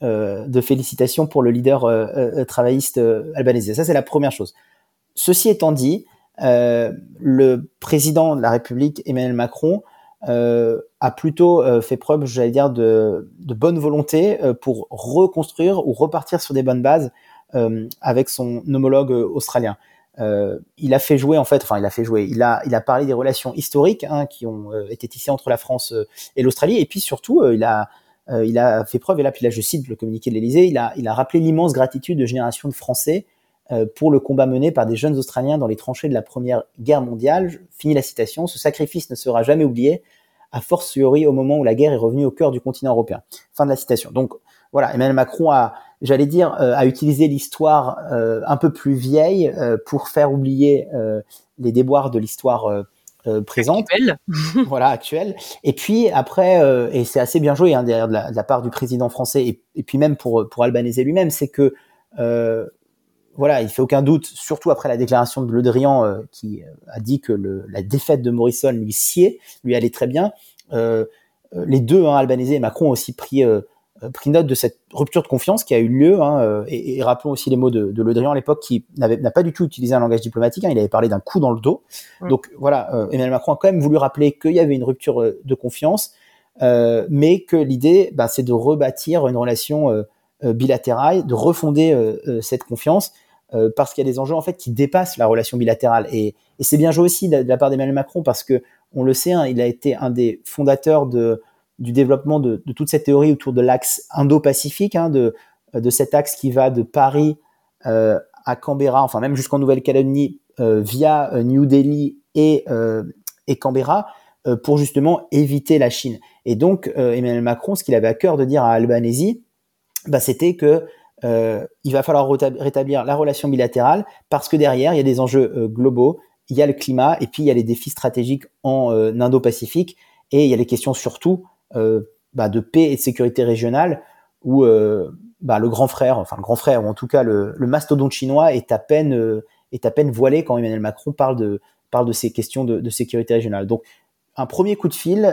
de 0.00 0.60
félicitations 0.62 1.26
pour 1.26 1.42
le 1.42 1.50
leader 1.50 2.46
travailliste 2.46 2.98
albanese. 3.34 3.74
Ça, 3.74 3.84
c'est 3.84 3.92
la 3.92 4.02
première 4.02 4.32
chose. 4.32 4.54
Ceci 5.14 5.50
étant 5.50 5.72
dit, 5.72 6.06
le 6.38 7.70
président 7.80 8.34
de 8.34 8.40
la 8.40 8.50
République, 8.50 9.02
Emmanuel 9.04 9.34
Macron, 9.34 9.82
a 10.28 11.10
plutôt 11.10 11.62
euh, 11.62 11.80
fait 11.80 11.96
preuve, 11.96 12.24
j'allais 12.26 12.50
dire, 12.50 12.70
de, 12.70 13.28
bonne 13.38 13.78
volonté 13.78 14.42
euh, 14.42 14.54
pour 14.54 14.88
reconstruire 14.90 15.86
ou 15.86 15.92
repartir 15.92 16.40
sur 16.40 16.54
des 16.54 16.62
bonnes 16.62 16.82
bases 16.82 17.10
avec 18.02 18.28
son 18.28 18.62
homologue 18.74 19.12
australien. 19.12 19.78
il 20.18 20.92
a 20.92 20.98
fait 20.98 21.16
jouer 21.16 21.38
en 21.38 21.44
fait, 21.44 21.62
enfin 21.62 21.78
il 21.78 21.86
a 21.86 21.90
fait 21.90 22.04
jouer, 22.04 22.28
il 22.30 22.42
a 22.42 22.80
parlé 22.84 23.06
des 23.06 23.14
relations 23.14 23.54
historiques 23.54 24.04
hein, 24.04 24.26
qui 24.26 24.44
ont 24.44 24.72
été 24.90 25.08
tissées 25.08 25.30
entre 25.30 25.48
la 25.48 25.56
France 25.56 25.94
et 26.34 26.42
l'Australie, 26.42 26.76
et 26.78 26.84
puis 26.84 27.00
surtout 27.00 27.46
il 27.46 27.64
a 27.64 27.88
il 28.28 28.58
a 28.58 28.84
fait 28.84 28.98
preuve, 28.98 29.20
et 29.20 29.22
là, 29.22 29.30
puis 29.32 29.44
là 29.44 29.50
je 29.50 29.60
cite 29.62 29.88
le 29.88 29.96
communiqué 29.96 30.28
de 30.28 30.34
l'Élysée, 30.34 30.66
il 30.66 30.76
a, 30.76 30.92
il 30.96 31.08
a 31.08 31.14
rappelé 31.14 31.40
l'immense 31.40 31.72
gratitude 31.72 32.18
de 32.18 32.26
générations 32.26 32.68
de 32.68 32.74
Français 32.74 33.24
pour 33.94 34.10
le 34.10 34.20
combat 34.20 34.44
mené 34.46 34.70
par 34.70 34.84
des 34.84 34.96
jeunes 34.96 35.16
Australiens 35.16 35.56
dans 35.56 35.68
les 35.68 35.76
tranchées 35.76 36.08
de 36.08 36.14
la 36.14 36.22
Première 36.22 36.64
Guerre 36.78 37.00
mondiale. 37.00 37.60
Fini 37.78 37.94
la 37.94 38.02
citation. 38.02 38.46
Ce 38.46 38.58
sacrifice 38.58 39.08
ne 39.08 39.14
sera 39.14 39.44
jamais 39.44 39.64
oublié 39.64 40.02
a 40.56 40.60
fortiori 40.60 41.26
au 41.26 41.32
moment 41.32 41.58
où 41.58 41.64
la 41.64 41.74
guerre 41.74 41.92
est 41.92 41.98
revenue 41.98 42.24
au 42.24 42.30
cœur 42.30 42.50
du 42.50 42.60
continent 42.60 42.92
européen. 42.92 43.22
Fin 43.52 43.64
de 43.64 43.70
la 43.70 43.76
citation. 43.76 44.10
Donc 44.10 44.32
voilà, 44.72 44.94
Emmanuel 44.94 45.14
Macron 45.14 45.50
a, 45.50 45.74
j'allais 46.00 46.26
dire, 46.26 46.56
euh, 46.60 46.72
a 46.74 46.86
utilisé 46.86 47.28
l'histoire 47.28 47.98
euh, 48.10 48.40
un 48.46 48.56
peu 48.56 48.72
plus 48.72 48.94
vieille 48.94 49.48
euh, 49.48 49.76
pour 49.86 50.08
faire 50.08 50.32
oublier 50.32 50.88
les 51.58 51.72
déboires 51.72 52.10
de 52.10 52.18
l'histoire 52.18 52.84
présente, 53.46 53.86
actuelle. 53.90 54.16
voilà 54.66 54.88
actuelle. 54.88 55.36
Et 55.62 55.74
puis 55.74 56.08
après, 56.10 56.60
et 56.92 57.04
c'est 57.04 57.20
assez 57.20 57.40
bien 57.40 57.54
joué 57.54 57.74
hein, 57.74 57.82
derrière 57.82 58.08
de 58.08 58.12
la, 58.14 58.30
de 58.30 58.36
la, 58.36 58.44
part 58.44 58.62
du 58.62 58.70
président 58.70 59.08
français 59.08 59.44
et, 59.44 59.62
et, 59.74 59.82
puis 59.82 59.98
même 59.98 60.16
pour 60.16 60.48
pour 60.48 60.64
Albanese 60.64 60.98
lui-même, 60.98 61.30
c'est 61.30 61.48
que 61.48 61.74
voilà, 63.36 63.60
il 63.62 63.68
fait 63.68 63.82
aucun 63.82 64.02
doute, 64.02 64.26
surtout 64.26 64.70
après 64.70 64.88
la 64.88 64.96
déclaration 64.96 65.42
de 65.42 65.52
Le 65.52 65.62
Drian 65.62 66.04
euh, 66.04 66.22
qui 66.32 66.62
euh, 66.62 66.72
a 66.88 67.00
dit 67.00 67.20
que 67.20 67.32
le, 67.32 67.66
la 67.68 67.82
défaite 67.82 68.22
de 68.22 68.30
Morrison 68.30 68.72
lui 68.72 68.92
sied, 68.92 69.40
lui 69.62 69.74
allait 69.74 69.90
très 69.90 70.06
bien. 70.06 70.32
Euh, 70.72 71.04
les 71.52 71.80
deux, 71.80 72.06
hein, 72.06 72.16
Albanese 72.16 72.52
et 72.52 72.58
Macron, 72.58 72.88
ont 72.88 72.90
aussi 72.90 73.12
pris, 73.12 73.44
euh, 73.44 73.60
pris 74.12 74.30
note 74.30 74.46
de 74.46 74.54
cette 74.54 74.78
rupture 74.92 75.22
de 75.22 75.28
confiance 75.28 75.64
qui 75.64 75.74
a 75.74 75.78
eu 75.78 75.88
lieu. 75.88 76.20
Hein, 76.20 76.64
et, 76.66 76.96
et, 76.96 77.02
rappelons 77.02 77.30
aussi 77.30 77.50
les 77.50 77.56
mots 77.56 77.70
de, 77.70 77.92
de 77.92 78.02
Le 78.02 78.14
Drian 78.14 78.32
à 78.32 78.34
l'époque, 78.34 78.60
qui 78.60 78.84
n'a 78.96 79.30
pas 79.30 79.42
du 79.42 79.52
tout 79.52 79.64
utilisé 79.64 79.94
un 79.94 80.00
langage 80.00 80.22
diplomatique. 80.22 80.64
Hein, 80.64 80.70
il 80.70 80.78
avait 80.78 80.88
parlé 80.88 81.08
d'un 81.08 81.20
coup 81.20 81.38
dans 81.38 81.50
le 81.50 81.60
dos. 81.60 81.82
Donc 82.28 82.50
voilà, 82.58 82.88
Emmanuel 83.10 83.30
Macron 83.30 83.52
a 83.52 83.58
quand 83.60 83.70
même 83.70 83.80
voulu 83.80 83.96
rappeler 83.96 84.32
qu'il 84.32 84.52
y 84.52 84.60
avait 84.60 84.74
une 84.74 84.84
rupture 84.84 85.22
de 85.42 85.54
confiance, 85.54 86.12
mais 86.60 87.40
que 87.40 87.56
l'idée, 87.56 88.10
bah, 88.12 88.28
c'est 88.28 88.42
de 88.42 88.52
rebâtir 88.52 89.28
une 89.28 89.36
relation 89.36 90.04
bilatérale, 90.42 91.26
de 91.26 91.34
refonder 91.34 91.96
cette 92.42 92.64
confiance 92.64 93.12
euh, 93.56 93.70
parce 93.74 93.94
qu'il 93.94 94.04
y 94.04 94.08
a 94.08 94.10
des 94.10 94.18
enjeux 94.18 94.34
en 94.34 94.42
fait 94.42 94.56
qui 94.56 94.70
dépassent 94.70 95.16
la 95.16 95.26
relation 95.26 95.56
bilatérale. 95.56 96.06
Et, 96.12 96.34
c'est 96.60 96.76
bien 96.76 96.90
joué 96.90 97.04
aussi 97.04 97.28
de, 97.28 97.36
la 97.36 97.56
part 97.56 97.70
d'Emmanuel 97.70 97.94
Macron 97.94 98.22
parce 98.22 98.42
que 98.42 98.62
on 98.94 99.02
le 99.02 99.12
sait, 99.14 99.32
hein, 99.32 99.46
il 99.46 99.60
a 99.60 99.66
été 99.66 99.94
un 99.94 100.10
des 100.10 100.40
fondateurs 100.44 101.06
de, 101.06 101.42
du 101.78 101.92
développement 101.92 102.40
de, 102.40 102.62
toute 102.74 102.88
cette 102.88 103.04
théorie 103.04 103.32
autour 103.32 103.52
de 103.52 103.60
l'axe 103.60 104.06
Indo-Pacifique, 104.10 104.94
hein, 104.94 105.10
de, 105.10 105.34
de 105.74 105.90
cet 105.90 106.14
axe 106.14 106.36
qui 106.36 106.50
va 106.50 106.70
de 106.70 106.82
Paris 106.82 107.36
euh, 107.84 108.18
à 108.46 108.56
Canberra, 108.56 109.02
enfin 109.02 109.20
même 109.20 109.36
jusqu'en 109.36 109.58
Nouvelle-Calédonie, 109.58 110.40
euh, 110.60 110.80
via 110.80 111.30
New 111.42 111.66
Delhi 111.66 112.16
et, 112.34 112.64
et 113.46 113.56
Canberra, 113.56 114.06
pour 114.62 114.78
justement 114.78 115.26
éviter 115.32 115.78
la 115.78 115.90
Chine. 115.90 116.18
Et 116.44 116.54
donc 116.54 116.90
Emmanuel 116.94 117.42
Macron, 117.42 117.74
ce 117.74 117.82
qu'il 117.82 117.94
avait 117.94 118.08
à 118.08 118.14
cœur 118.14 118.36
de 118.36 118.44
dire 118.44 118.62
à 118.62 118.72
Albanese, 118.72 119.36
bah, 120.06 120.20
c'était 120.20 120.54
que 120.54 120.86
euh, 121.24 121.66
il 121.84 121.92
va 121.92 122.02
falloir 122.02 122.28
rétablir 122.28 123.04
la 123.04 123.14
relation 123.14 123.48
bilatérale 123.48 124.04
parce 124.28 124.48
que 124.48 124.56
derrière, 124.56 124.92
il 124.92 124.98
y 124.98 125.00
a 125.00 125.04
des 125.04 125.20
enjeux 125.20 125.52
euh, 125.56 125.68
globaux, 125.68 126.20
il 126.48 126.56
y 126.56 126.62
a 126.62 126.66
le 126.66 126.74
climat 126.74 127.16
et 127.20 127.26
puis 127.26 127.42
il 127.42 127.46
y 127.46 127.50
a 127.50 127.54
les 127.54 127.64
défis 127.64 127.90
stratégiques 127.90 128.44
en 128.62 128.92
euh, 128.92 129.12
Indo-Pacifique 129.18 129.96
et 130.30 130.44
il 130.44 130.50
y 130.50 130.54
a 130.54 130.56
les 130.56 130.66
questions 130.66 130.94
surtout 130.94 131.44
bah, 132.32 132.48
de 132.48 132.60
paix 132.60 132.92
et 132.92 132.96
de 132.96 133.00
sécurité 133.00 133.44
régionale 133.44 134.02
où 134.42 134.64
bah, 135.40 135.58
le 135.58 135.68
grand 135.68 135.88
frère, 135.88 136.18
enfin 136.18 136.36
le 136.36 136.42
grand 136.42 136.56
frère 136.56 136.84
ou 136.84 136.88
en 136.88 136.94
tout 136.94 137.06
cas 137.06 137.22
le, 137.22 137.54
le 137.56 137.66
mastodonte 137.66 138.12
chinois 138.12 138.52
est 138.52 138.72
à 138.72 138.78
peine 138.78 139.42
est 139.72 139.86
à 139.86 139.90
peine 139.90 140.10
voilé 140.10 140.42
quand 140.42 140.58
Emmanuel 140.58 140.80
Macron 140.80 141.12
parle 141.12 141.36
de 141.36 141.60
parle 141.90 142.06
de 142.06 142.12
ces 142.12 142.32
questions 142.32 142.64
de, 142.64 142.80
de 142.80 142.90
sécurité 142.90 143.34
régionale. 143.34 143.66
Donc 143.66 143.82
un 144.36 144.46
premier 144.46 144.74
coup 144.74 144.88
de 144.88 144.94
fil 144.94 145.24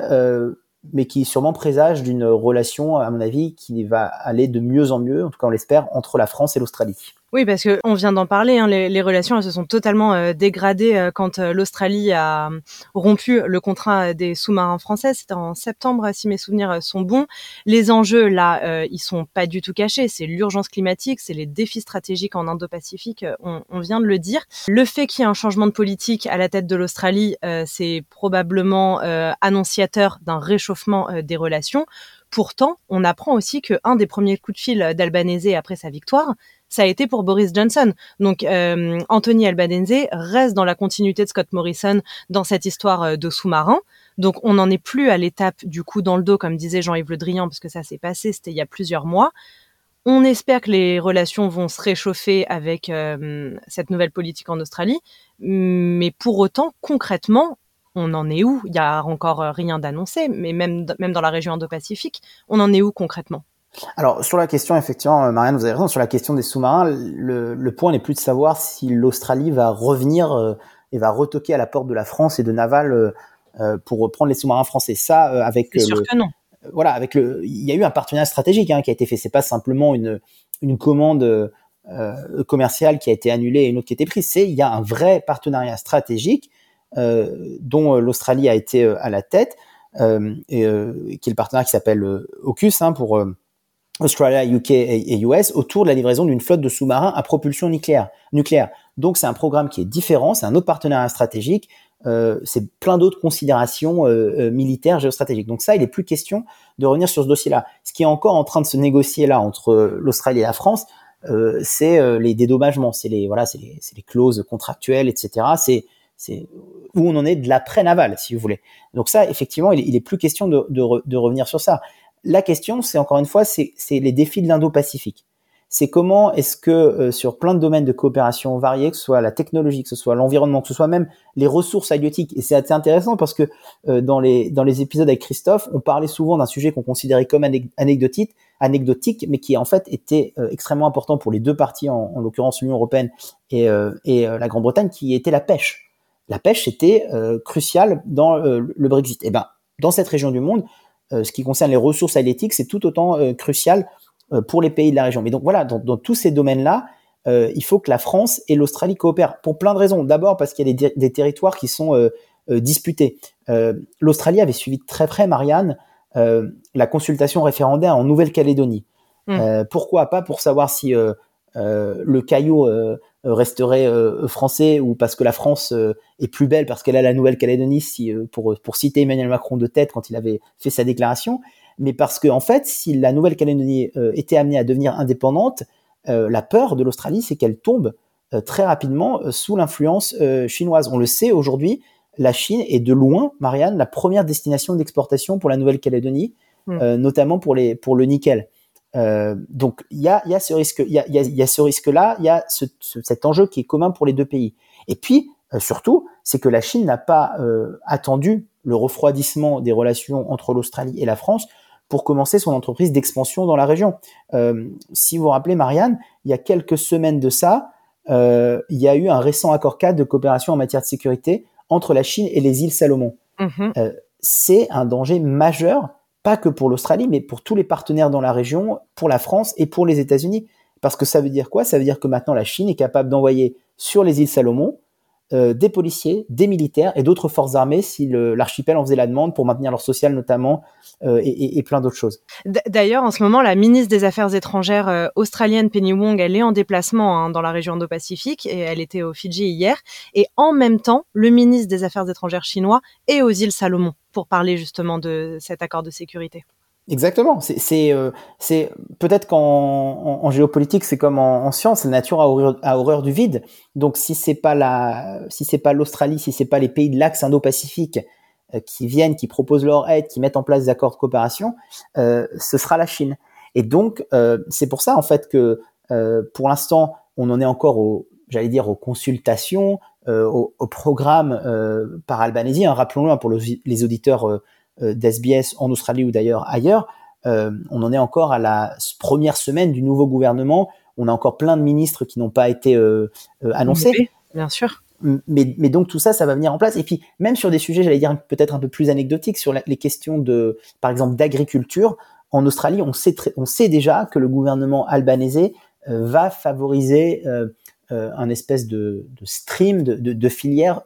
mais 0.91 1.05
qui 1.05 1.25
sûrement 1.25 1.53
présage 1.53 2.03
d'une 2.03 2.25
relation, 2.25 2.97
à 2.97 3.09
mon 3.09 3.21
avis, 3.21 3.55
qui 3.55 3.83
va 3.83 4.05
aller 4.05 4.47
de 4.47 4.59
mieux 4.59 4.91
en 4.91 4.99
mieux, 4.99 5.25
en 5.25 5.29
tout 5.29 5.37
cas 5.37 5.47
on 5.47 5.51
l'espère, 5.51 5.87
entre 5.95 6.17
la 6.17 6.27
France 6.27 6.57
et 6.57 6.59
l'Australie. 6.59 7.13
Oui, 7.33 7.45
parce 7.45 7.63
que 7.63 7.79
on 7.83 7.95
vient 7.95 8.13
d'en 8.13 8.27
parler, 8.27 8.59
hein, 8.59 8.67
les, 8.67 8.89
les, 8.89 9.01
relations 9.01 9.37
elles 9.37 9.43
se 9.43 9.49
sont 9.49 9.65
totalement 9.65 10.13
euh, 10.13 10.33
dégradées 10.33 10.93
euh, 10.93 11.09
quand 11.09 11.39
euh, 11.39 11.51
l'Australie 11.51 12.11
a 12.11 12.51
rompu 12.93 13.41
le 13.43 13.59
contrat 13.59 14.13
des 14.13 14.35
sous-marins 14.35 14.77
français. 14.77 15.15
C'était 15.15 15.33
en 15.33 15.55
septembre, 15.55 16.11
si 16.13 16.27
mes 16.27 16.37
souvenirs 16.37 16.83
sont 16.83 17.01
bons. 17.01 17.25
Les 17.65 17.89
enjeux 17.89 18.27
là, 18.27 18.85
ils 18.85 18.99
sont 18.99 19.25
pas 19.25 19.47
du 19.47 19.61
tout 19.61 19.73
cachés. 19.73 20.07
C'est 20.07 20.27
l'urgence 20.27 20.67
climatique, 20.67 21.19
c'est 21.19 21.33
les 21.33 21.47
défis 21.47 21.81
stratégiques 21.81 22.35
en 22.35 22.47
Indo-Pacifique. 22.47 23.25
On, 23.39 23.63
on, 23.67 23.79
vient 23.79 23.99
de 23.99 24.05
le 24.05 24.19
dire. 24.19 24.43
Le 24.67 24.85
fait 24.85 25.07
qu'il 25.07 25.23
y 25.23 25.25
ait 25.25 25.29
un 25.29 25.33
changement 25.33 25.65
de 25.65 25.71
politique 25.71 26.27
à 26.27 26.37
la 26.37 26.49
tête 26.49 26.67
de 26.67 26.75
l'Australie, 26.75 27.35
c'est 27.65 28.03
probablement 28.11 28.99
annonciateur 29.41 30.19
d'un 30.21 30.39
réchauffement 30.39 31.07
des 31.23 31.35
relations. 31.35 31.87
Pourtant, 32.29 32.79
on 32.89 33.03
apprend 33.03 33.33
aussi 33.33 33.61
qu'un 33.61 33.95
des 33.95 34.07
premiers 34.07 34.37
coups 34.37 34.57
de 34.57 34.61
fil 34.61 34.93
d'Albanese 34.95 35.53
après 35.53 35.75
sa 35.75 35.91
victoire, 35.91 36.33
ça 36.73 36.81
a 36.81 36.85
été 36.85 37.05
pour 37.05 37.21
Boris 37.21 37.51
Johnson. 37.53 37.93
Donc 38.19 38.41
euh, 38.41 38.99
Anthony 39.07 39.45
Albanese 39.45 40.07
reste 40.11 40.55
dans 40.55 40.65
la 40.65 40.73
continuité 40.73 41.23
de 41.23 41.29
Scott 41.29 41.53
Morrison 41.53 42.01
dans 42.31 42.43
cette 42.43 42.65
histoire 42.65 43.03
euh, 43.03 43.15
de 43.15 43.29
sous-marin. 43.29 43.79
Donc 44.17 44.43
on 44.43 44.55
n'en 44.55 44.67
est 44.71 44.79
plus 44.79 45.11
à 45.11 45.17
l'étape 45.19 45.63
du 45.65 45.83
coup 45.83 46.01
dans 46.01 46.17
le 46.17 46.23
dos, 46.23 46.39
comme 46.39 46.57
disait 46.57 46.81
Jean-Yves 46.81 47.11
Le 47.11 47.17
Drian, 47.17 47.47
parce 47.47 47.59
que 47.59 47.69
ça 47.69 47.83
s'est 47.83 47.99
passé, 47.99 48.33
c'était 48.33 48.49
il 48.49 48.57
y 48.57 48.61
a 48.61 48.65
plusieurs 48.65 49.05
mois. 49.05 49.33
On 50.05 50.23
espère 50.23 50.61
que 50.61 50.71
les 50.71 50.99
relations 50.99 51.47
vont 51.47 51.67
se 51.67 51.79
réchauffer 51.79 52.47
avec 52.47 52.89
euh, 52.89 53.55
cette 53.67 53.91
nouvelle 53.91 54.11
politique 54.11 54.49
en 54.49 54.59
Australie, 54.59 54.99
mais 55.37 56.09
pour 56.09 56.39
autant, 56.39 56.73
concrètement, 56.81 57.59
on 57.93 58.15
en 58.15 58.31
est 58.31 58.43
où? 58.43 58.63
Il 58.65 58.73
y 58.73 58.79
a 58.79 59.03
encore 59.03 59.41
rien 59.55 59.77
d'annoncé, 59.77 60.27
mais 60.27 60.53
même, 60.53 60.87
même 60.97 61.13
dans 61.13 61.21
la 61.21 61.29
région 61.29 61.53
Indo-Pacifique, 61.53 62.21
on 62.49 62.59
en 62.59 62.73
est 62.73 62.81
où 62.81 62.91
concrètement? 62.91 63.43
Alors 63.97 64.23
sur 64.23 64.37
la 64.37 64.47
question, 64.47 64.75
effectivement, 64.75 65.25
euh, 65.25 65.31
Marianne, 65.31 65.55
vous 65.55 65.65
avez 65.65 65.73
raison, 65.73 65.87
sur 65.87 65.99
la 65.99 66.07
question 66.07 66.33
des 66.33 66.41
sous-marins, 66.41 66.85
le, 66.85 67.53
le 67.55 67.75
point 67.75 67.91
n'est 67.91 67.99
plus 67.99 68.13
de 68.13 68.19
savoir 68.19 68.57
si 68.57 68.89
l'Australie 68.89 69.51
va 69.51 69.69
revenir 69.69 70.31
euh, 70.31 70.53
et 70.91 70.97
va 70.97 71.09
retoquer 71.09 71.53
à 71.53 71.57
la 71.57 71.65
porte 71.65 71.87
de 71.87 71.93
la 71.93 72.05
France 72.05 72.39
et 72.39 72.43
de 72.43 72.51
Naval 72.51 73.13
euh, 73.59 73.77
pour 73.85 73.99
reprendre 73.99 74.29
les 74.29 74.35
sous-marins 74.35 74.63
français. 74.63 74.95
Ça, 74.95 75.23
avec 75.45 75.69
C'est 75.73 75.79
sûr 75.79 76.01
que 76.03 76.15
non. 76.15 76.27
Voilà, 76.71 76.93
avec 76.93 77.13
le, 77.13 77.43
il 77.43 77.65
y 77.65 77.71
a 77.71 77.75
eu 77.75 77.83
un 77.83 77.89
partenariat 77.89 78.25
stratégique 78.25 78.71
hein, 78.71 78.81
qui 78.81 78.89
a 78.89 78.93
été 78.93 79.05
fait. 79.05 79.17
C'est 79.17 79.29
pas 79.29 79.41
simplement 79.41 79.95
une 79.95 80.19
une 80.61 80.77
commande 80.77 81.51
commerciale 82.47 82.99
qui 82.99 83.09
a 83.09 83.13
été 83.13 83.29
annulée 83.31 83.63
et 83.63 83.67
une 83.67 83.77
autre 83.77 83.87
qui 83.87 83.93
a 83.93 83.95
été 83.95 84.05
prise. 84.05 84.29
C'est 84.29 84.47
il 84.47 84.53
y 84.53 84.61
a 84.61 84.71
un 84.71 84.81
vrai 84.81 85.21
partenariat 85.27 85.75
stratégique 85.75 86.49
dont 86.95 87.99
l'Australie 87.99 88.47
a 88.47 88.55
été 88.55 88.85
à 88.85 89.09
la 89.09 89.21
tête. 89.21 89.57
Et, 89.99 90.39
qui 90.47 90.63
est 90.63 91.27
le 91.27 91.35
partenaire 91.35 91.65
qui 91.65 91.71
s'appelle 91.71 92.01
AUKUS 92.43 92.81
hein, 92.81 92.93
pour 92.93 93.21
Australia, 93.99 94.45
UK 94.45 94.71
et 94.71 95.19
US 95.19 95.51
autour 95.53 95.83
de 95.83 95.89
la 95.89 95.93
livraison 95.93 96.25
d'une 96.25 96.41
flotte 96.41 96.61
de 96.61 96.69
sous-marins 96.69 97.13
à 97.15 97.21
propulsion 97.23 97.69
nucléaire. 97.69 98.09
nucléaire. 98.31 98.69
Donc 98.97 99.17
c'est 99.17 99.27
un 99.27 99.33
programme 99.33 99.69
qui 99.69 99.81
est 99.81 99.85
différent, 99.85 100.33
c'est 100.33 100.45
un 100.45 100.55
autre 100.55 100.65
partenariat 100.65 101.09
stratégique, 101.09 101.69
euh, 102.05 102.39
c'est 102.43 102.69
plein 102.79 102.97
d'autres 102.97 103.19
considérations 103.19 104.05
euh, 104.05 104.35
euh, 104.37 104.51
militaires, 104.51 104.99
géostratégiques. 104.99 105.47
Donc 105.47 105.61
ça, 105.61 105.75
il 105.75 105.81
est 105.81 105.87
plus 105.87 106.03
question 106.03 106.43
de 106.79 106.85
revenir 106.85 107.07
sur 107.07 107.23
ce 107.23 107.27
dossier-là. 107.27 107.65
Ce 107.83 107.93
qui 107.93 108.03
est 108.03 108.07
encore 108.07 108.35
en 108.35 108.43
train 108.43 108.61
de 108.61 108.65
se 108.65 108.77
négocier 108.77 109.25
là 109.25 109.39
entre 109.39 109.73
l'Australie 109.99 110.39
et 110.39 110.43
la 110.43 110.53
France, 110.53 110.85
c'est 111.61 112.19
les 112.19 112.35
dédommagements, 112.35 112.91
c'est 112.91 113.07
les 113.07 113.27
voilà, 113.27 113.45
les, 113.55 114.01
clauses 114.01 114.43
contractuelles, 114.49 115.07
etc. 115.07 115.85
C'est 116.17 116.47
où 116.95 117.09
on 117.09 117.15
en 117.15 117.25
est 117.25 117.37
de 117.37 117.47
l'après-naval, 117.47 118.15
si 118.17 118.35
vous 118.35 118.41
voulez. 118.41 118.59
Donc 118.93 119.07
ça, 119.07 119.29
effectivement, 119.29 119.71
il, 119.71 119.87
il 119.87 119.95
est 119.95 120.01
plus 120.01 120.17
question 120.17 120.49
de, 120.49 121.15
revenir 121.15 121.47
sur 121.47 121.61
ça. 121.61 121.81
La 122.23 122.41
question, 122.41 122.81
c'est 122.81 122.97
encore 122.97 123.17
une 123.17 123.25
fois, 123.25 123.43
c'est 123.45 123.73
les 123.89 124.11
défis 124.11 124.41
de 124.41 124.47
l'Indo-Pacifique 124.47 125.25
c'est 125.73 125.89
comment 125.89 126.31
est-ce 126.33 126.55
que 126.55 126.69
euh, 126.69 127.11
sur 127.11 127.39
plein 127.39 127.55
de 127.55 127.59
domaines 127.59 127.83
de 127.83 127.91
coopération 127.91 128.59
variés, 128.59 128.91
que 128.91 128.95
ce 128.95 129.01
soit 129.01 129.21
la 129.21 129.31
technologie, 129.31 129.81
que 129.81 129.89
ce 129.89 129.95
soit 129.95 130.13
l'environnement, 130.13 130.61
que 130.61 130.67
ce 130.67 130.75
soit 130.75 130.87
même 130.87 131.07
les 131.35 131.47
ressources 131.47 131.91
halieutiques, 131.91 132.31
et 132.37 132.43
c'est 132.43 132.71
intéressant 132.71 133.17
parce 133.17 133.33
que 133.33 133.49
euh, 133.87 133.99
dans 133.99 134.19
les 134.19 134.81
épisodes 134.81 135.09
avec 135.09 135.21
Christophe, 135.21 135.67
on 135.73 135.79
parlait 135.79 136.05
souvent 136.05 136.37
d'un 136.37 136.45
sujet 136.45 136.71
qu'on 136.71 136.83
considérait 136.83 137.25
comme 137.25 137.43
anecdotique, 137.43 138.35
anecdotique, 138.59 139.25
mais 139.27 139.39
qui 139.39 139.57
en 139.57 139.65
fait 139.65 139.83
était 139.87 140.35
euh, 140.37 140.47
extrêmement 140.51 140.85
important 140.85 141.17
pour 141.17 141.31
les 141.31 141.39
deux 141.39 141.55
parties, 141.55 141.89
en, 141.89 142.11
en 142.15 142.19
l'occurrence 142.19 142.61
l'Union 142.61 142.75
européenne 142.75 143.09
et, 143.49 143.67
et 144.05 144.25
la 144.25 144.47
Grande-Bretagne, 144.47 144.89
qui 144.89 145.13
était 145.13 145.29
la 145.29 145.39
pêche. 145.39 145.91
La 146.27 146.39
pêche 146.39 146.67
était 146.67 147.05
cruciale 147.45 148.01
dans 148.05 148.35
le 148.37 148.89
Brexit. 148.89 149.23
Et 149.23 149.29
ben 149.29 149.45
dans 149.79 149.91
cette 149.91 150.07
région 150.07 150.31
du 150.31 150.39
monde, 150.39 150.63
ce 151.21 151.31
qui 151.31 151.43
concerne 151.43 151.69
les 151.69 151.77
ressources 151.77 152.17
halieutiques, 152.17 152.53
c'est 152.53 152.65
tout 152.65 152.85
autant 152.85 153.17
crucial 153.35 153.87
euh, 154.33 154.41
pour 154.41 154.61
les 154.61 154.69
pays 154.69 154.91
de 154.91 154.95
la 154.95 155.03
région. 155.03 155.21
Mais 155.21 155.29
donc 155.29 155.43
voilà, 155.43 155.65
dans, 155.65 155.97
tous 155.97 156.15
ces 156.15 156.31
domaines-là, 156.31 156.85
euh, 157.27 157.51
il 157.55 157.63
faut 157.63 157.79
que 157.79 157.89
la 157.89 157.97
France 157.97 158.41
et 158.47 158.55
l'Australie 158.55 158.95
coopèrent 158.95 159.41
pour 159.41 159.57
plein 159.57 159.73
de 159.73 159.79
raisons. 159.79 160.03
D'abord 160.03 160.37
parce 160.37 160.53
qu'il 160.53 160.67
y 160.67 160.85
a 160.85 160.89
des, 160.95 161.11
territoires 161.11 161.57
qui 161.57 161.67
sont 161.67 161.93
euh, 161.93 162.09
disputés. 162.49 163.19
L'Australie 163.99 164.41
avait 164.41 164.53
suivi 164.53 164.77
de 164.77 164.85
très 164.85 165.07
près, 165.07 165.27
Marianne, 165.27 165.77
la 166.15 166.87
consultation 166.87 167.41
référendaire 167.41 167.95
en 167.95 168.03
Nouvelle-Calédonie. 168.03 168.85
Mmh. 169.27 169.63
pourquoi 169.71 170.09
pas 170.09 170.21
pour 170.21 170.41
savoir 170.41 170.69
si 170.69 170.93
le 171.55 172.21
caillou 172.21 172.67
resterait 173.23 173.89
français 174.27 174.79
ou 174.79 174.95
parce 174.95 175.15
que 175.15 175.23
la 175.23 175.31
France 175.31 175.73
est 176.19 176.27
plus 176.27 176.47
belle 176.47 176.65
parce 176.65 176.83
qu'elle 176.83 176.97
a 176.97 177.01
la 177.01 177.13
Nouvelle-Calédonie, 177.13 177.79
si, 177.81 178.13
pour, 178.31 178.55
pour 178.61 178.75
citer 178.75 179.01
Emmanuel 179.01 179.29
Macron 179.29 179.57
de 179.57 179.67
tête 179.67 179.91
quand 179.93 180.09
il 180.09 180.15
avait 180.15 180.41
fait 180.57 180.69
sa 180.69 180.83
déclaration, 180.83 181.39
mais 181.79 181.93
parce 181.93 182.19
que 182.19 182.27
en 182.27 182.39
fait, 182.39 182.65
si 182.65 182.93
la 182.93 183.11
Nouvelle-Calédonie 183.13 183.91
euh, 183.97 184.11
était 184.15 184.37
amenée 184.37 184.57
à 184.57 184.63
devenir 184.63 184.99
indépendante, 184.99 185.63
euh, 186.09 186.29
la 186.29 186.41
peur 186.41 186.75
de 186.75 186.83
l'Australie, 186.83 187.21
c'est 187.21 187.35
qu'elle 187.35 187.57
tombe 187.57 187.93
euh, 188.33 188.41
très 188.41 188.65
rapidement 188.65 189.31
sous 189.31 189.55
l'influence 189.55 190.15
chinoise. 190.47 190.89
On 190.91 190.97
le 190.97 191.05
sait 191.05 191.31
aujourd'hui, 191.31 191.81
la 192.17 192.33
Chine 192.33 192.63
est 192.67 192.79
de 192.79 192.93
loin, 192.93 193.31
Marianne, 193.39 193.77
la 193.77 193.85
première 193.85 194.25
destination 194.25 194.75
d'exportation 194.75 195.39
pour 195.39 195.49
la 195.49 195.57
Nouvelle-Calédonie, 195.57 196.33
hmm. 196.67 196.95
notamment 196.95 197.39
pour 197.39 197.55
les 197.55 197.75
pour 197.75 197.95
le 197.95 198.05
nickel. 198.05 198.47
Donc 198.95 199.83
il 199.89 200.01
y 200.01 200.07
a, 200.07 200.21
y 200.27 200.35
a 200.35 200.39
ce 200.39 200.53
risque, 200.53 200.83
il 200.85 200.93
y 200.93 200.99
a, 200.99 201.05
y 201.07 201.41
a, 201.41 201.47
ce 201.47 201.61
risque-là, 201.61 202.15
il 202.19 202.25
y 202.25 202.29
a 202.29 202.43
ce, 202.47 202.65
cet 202.79 203.25
enjeu 203.25 203.47
qui 203.47 203.61
est 203.61 203.63
commun 203.63 203.91
pour 203.91 204.05
les 204.05 204.13
deux 204.13 204.25
pays. 204.25 204.53
Et 204.87 204.95
puis 204.95 205.31
surtout, 205.57 206.07
c'est 206.23 206.39
que 206.39 206.49
la 206.49 206.61
Chine 206.61 206.85
n'a 206.85 206.97
pas 206.97 207.35
attendu 207.85 208.47
le 208.63 208.75
refroidissement 208.75 209.61
des 209.61 209.71
relations 209.71 210.31
entre 210.31 210.53
l'Australie 210.53 210.99
et 211.01 211.05
la 211.05 211.15
France 211.15 211.47
pour 211.89 212.03
commencer 212.03 212.39
son 212.39 212.53
entreprise 212.53 212.91
d'expansion 212.91 213.45
dans 213.45 213.55
la 213.55 213.65
région. 213.65 213.95
Euh, 214.33 214.67
si 214.93 215.17
vous 215.17 215.25
vous 215.25 215.29
rappelez, 215.29 215.55
Marianne, 215.55 215.99
il 216.25 216.31
y 216.31 216.33
a 216.33 216.37
quelques 216.37 216.77
semaines 216.77 217.19
de 217.19 217.29
ça, 217.29 217.71
euh, 218.09 218.61
il 218.69 218.79
y 218.79 218.87
a 218.87 218.95
eu 218.95 219.09
un 219.09 219.19
récent 219.19 219.51
accord 219.51 219.77
cadre 219.77 219.99
de 219.99 220.03
coopération 220.03 220.53
en 220.53 220.55
matière 220.55 220.81
de 220.81 220.87
sécurité 220.87 221.45
entre 221.69 221.93
la 221.93 222.03
Chine 222.03 222.27
et 222.31 222.41
les 222.41 222.63
îles 222.63 222.71
Salomon. 222.71 223.15
Mhm. 223.39 223.73
Euh, 223.77 223.93
c'est 224.19 224.67
un 224.71 224.85
danger 224.85 225.19
majeur, 225.19 225.89
pas 226.23 226.37
que 226.37 226.49
pour 226.49 226.69
l'Australie, 226.69 227.07
mais 227.07 227.21
pour 227.21 227.41
tous 227.41 227.55
les 227.55 227.63
partenaires 227.63 228.09
dans 228.09 228.21
la 228.21 228.31
région, 228.31 228.79
pour 228.95 229.09
la 229.09 229.19
France 229.19 229.53
et 229.57 229.65
pour 229.65 229.85
les 229.85 229.99
États-Unis. 229.99 230.47
Parce 230.81 230.95
que 230.95 231.05
ça 231.05 231.21
veut 231.21 231.29
dire 231.29 231.49
quoi? 231.49 231.63
Ça 231.63 231.77
veut 231.77 231.83
dire 231.83 231.99
que 231.99 232.07
maintenant 232.07 232.33
la 232.33 232.43
Chine 232.43 232.69
est 232.69 232.75
capable 232.75 233.09
d'envoyer 233.09 233.55
sur 233.77 234.03
les 234.03 234.21
îles 234.21 234.27
Salomon 234.27 234.79
euh, 235.33 235.53
des 235.53 235.69
policiers, 235.69 236.25
des 236.29 236.47
militaires 236.47 236.91
et 236.95 237.03
d'autres 237.03 237.27
forces 237.27 237.55
armées 237.55 237.81
si 237.81 238.07
l'archipel 238.07 238.77
en 238.77 238.83
faisait 238.83 238.95
la 238.95 239.07
demande 239.07 239.33
pour 239.33 239.45
maintenir 239.45 239.71
leur 239.71 239.81
social 239.81 240.13
notamment 240.13 240.63
euh, 241.03 241.21
et, 241.23 241.63
plein 241.63 241.81
d'autres 241.81 241.95
choses. 241.95 242.21
D'ailleurs, 242.45 243.03
en 243.03 243.11
ce 243.11 243.23
moment, 243.23 243.41
la 243.41 243.55
ministre 243.55 243.89
des 243.89 244.03
Affaires 244.03 244.35
étrangères 244.35 244.87
euh, 244.87 245.07
australienne 245.15 245.69
Penny 245.69 245.93
Wong, 245.93 246.19
elle 246.19 246.35
est 246.35 246.43
en 246.43 246.51
déplacement 246.51 247.17
hein, 247.17 247.29
dans 247.29 247.41
la 247.41 247.51
région 247.51 247.73
Indo-Pacifique 247.73 248.45
et 248.45 248.59
elle 248.59 248.79
était 248.79 249.01
au 249.01 249.13
Fidji 249.13 249.45
hier. 249.45 249.77
Et 250.13 250.27
en 250.37 250.53
même 250.53 250.79
temps, 250.79 251.05
le 251.13 251.29
ministre 251.29 251.67
des 251.67 251.83
Affaires 251.83 252.09
étrangères 252.09 252.45
chinois 252.45 252.81
est 253.07 253.21
aux 253.21 253.31
îles 253.31 253.51
Salomon 253.51 253.93
pour 254.11 254.27
parler 254.27 254.57
justement 254.57 254.99
de 254.99 255.37
cet 255.39 255.61
accord 255.61 255.83
de 255.83 255.89
sécurité. 255.89 256.45
Exactement. 256.89 257.39
C'est 257.39 257.93
euh, 257.93 258.11
peut-être 258.99 259.27
qu'en 259.27 260.19
en, 260.21 260.31
géopolitique, 260.31 260.83
c'est 260.83 260.97
comme 260.97 261.17
en, 261.17 261.51
science, 261.51 261.85
la 261.85 261.91
nature 261.91 262.21
a 262.21 262.27
horreur, 262.77 263.01
du 263.01 263.11
vide. 263.11 263.43
Donc 263.75 263.95
si 263.95 264.15
c'est 264.15 264.35
pas 264.35 264.53
la, 264.53 265.21
si 265.29 265.45
c'est 265.45 265.57
pas 265.57 265.71
l'Australie, 265.71 266.19
si 266.19 266.33
c'est 266.33 266.45
pas 266.45 266.59
les 266.59 266.67
pays 266.67 266.89
de 266.89 266.99
l'axe 266.99 267.23
Indo-Pacifique 267.23 267.99
euh, 268.53 268.59
qui 268.59 268.87
viennent, 268.87 269.15
qui 269.15 269.27
proposent 269.27 269.63
leur 269.63 269.89
aide, 269.89 270.07
qui 270.07 270.19
mettent 270.19 270.35
en 270.35 270.43
place 270.43 270.63
des 270.63 270.69
accords 270.69 270.91
de 270.91 270.97
coopération, 270.97 271.55
euh, 271.97 272.27
ce 272.37 272.57
sera 272.57 272.77
la 272.77 272.85
Chine. 272.85 273.17
Et 273.55 273.63
donc 273.63 274.05
euh, 274.11 274.39
c'est 274.49 274.67
pour 274.67 274.81
ça 274.81 274.97
en 274.97 275.01
fait 275.01 275.29
que 275.29 275.61
pour 276.33 276.49
l'instant, 276.49 276.95
on 277.17 277.29
en 277.29 277.39
est 277.39 277.45
encore 277.45 277.77
au, 277.77 278.07
j'allais 278.27 278.49
dire 278.49 278.67
aux 278.67 278.75
consultations, 278.75 279.79
au, 280.07 280.53
au, 280.57 280.67
programme 280.67 281.39
par 282.07 282.19
Albanese. 282.19 282.65
Hein, 282.65 282.73
Rappelons-le 282.73 283.11
hein, 283.11 283.17
pour 283.17 283.29
les 283.29 283.83
auditeurs 283.83 284.27
euh, 284.27 284.43
d'SBS 284.81 285.55
en 285.59 285.69
Australie 285.71 286.03
ou 286.03 286.11
d'ailleurs 286.11 286.45
ailleurs, 286.47 286.87
euh, 287.25 287.51
on 287.69 287.83
en 287.83 287.93
est 287.93 287.97
encore 287.97 288.33
à 288.33 288.39
la 288.39 288.75
première 288.99 289.37
semaine 289.37 289.71
du 289.71 289.81
nouveau 289.81 290.07
gouvernement. 290.07 290.69
On 290.97 291.07
a 291.07 291.11
encore 291.11 291.37
plein 291.37 291.57
de 291.57 291.61
ministres 291.61 292.05
qui 292.05 292.19
n'ont 292.19 292.29
pas 292.29 292.49
été 292.49 292.75
euh, 292.75 293.11
annoncés. 293.53 294.09
bien 294.33 294.49
sûr. 294.49 294.83
Mais, 295.01 295.53
mais, 295.57 295.67
donc 295.67 295.89
tout 295.89 295.99
ça, 295.99 296.13
ça 296.13 296.25
va 296.25 296.35
venir 296.35 296.53
en 296.53 296.57
place. 296.57 296.77
Et 296.77 296.83
puis 296.83 297.03
même 297.19 297.35
sur 297.35 297.51
des 297.51 297.59
sujets, 297.59 297.83
j'allais 297.83 297.99
dire 297.99 298.17
peut-être 298.29 298.55
un 298.55 298.59
peu 298.59 298.69
plus 298.69 298.89
anecdotiques, 298.89 299.37
sur 299.37 299.53
les 299.53 299.77
questions 299.77 300.17
de, 300.17 300.59
par 300.79 300.91
exemple, 300.91 301.17
d'agriculture, 301.17 301.97
en 302.31 302.45
Australie, 302.45 302.81
on 302.81 302.93
sait, 302.93 303.13
on 303.35 303.45
sait 303.45 303.67
déjà 303.67 304.07
que 304.09 304.17
le 304.17 304.29
gouvernement 304.29 304.87
albanais 304.87 305.51
va 305.85 306.29
favoriser 306.29 307.21
un 307.89 308.29
espèce 308.29 308.65
de, 308.65 309.05
de 309.19 309.25
stream, 309.25 309.83
de, 309.83 309.95
de, 309.95 310.13
de 310.13 310.29
filière 310.29 310.83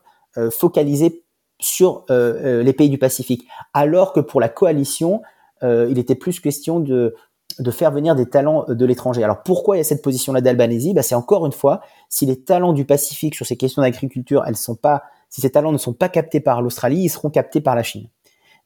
focalisée 0.50 1.22
sur 1.60 2.06
euh, 2.10 2.60
euh, 2.60 2.64
les 2.64 2.74
pays 2.74 2.90
du 2.90 2.98
Pacifique, 2.98 3.48
alors 3.74 4.14
que 4.14 4.20
pour 4.20 4.40
la 4.40 4.50
coalition, 4.50 5.22
euh, 5.64 5.88
il 5.90 5.98
était 5.98 6.16
plus 6.16 6.40
question 6.40 6.80
de, 6.80 7.16
de 7.60 7.72
faire 7.72 7.92
venir 7.92 8.16
des 8.16 8.28
talents 8.28 8.66
de 8.68 8.86
l'étranger. 8.86 9.24
Alors 9.24 9.42
pourquoi 9.44 9.76
il 9.76 9.80
y 9.80 9.82
a 9.82 9.84
cette 9.84 10.04
position-là 10.04 10.42
d'Albanésie 10.42 10.94
bah, 10.94 11.02
C'est 11.02 11.16
encore 11.16 11.46
une 11.46 11.52
fois, 11.52 11.82
si 12.10 12.26
les 12.26 12.40
talents 12.44 12.74
du 12.74 12.86
Pacifique 12.86 13.36
sur 13.36 13.46
ces 13.46 13.58
questions 13.58 13.82
d'agriculture, 13.82 14.44
elles 14.46 14.58
sont 14.58 14.76
pas, 14.76 15.04
si 15.30 15.42
ces 15.42 15.50
talents 15.50 15.72
ne 15.72 15.78
sont 15.78 15.94
pas 15.94 16.10
captés 16.10 16.40
par 16.40 16.62
l'Australie, 16.62 17.02
ils 17.02 17.10
seront 17.10 17.30
captés 17.30 17.62
par 17.62 17.76
la 17.76 17.84
Chine. 17.84 18.08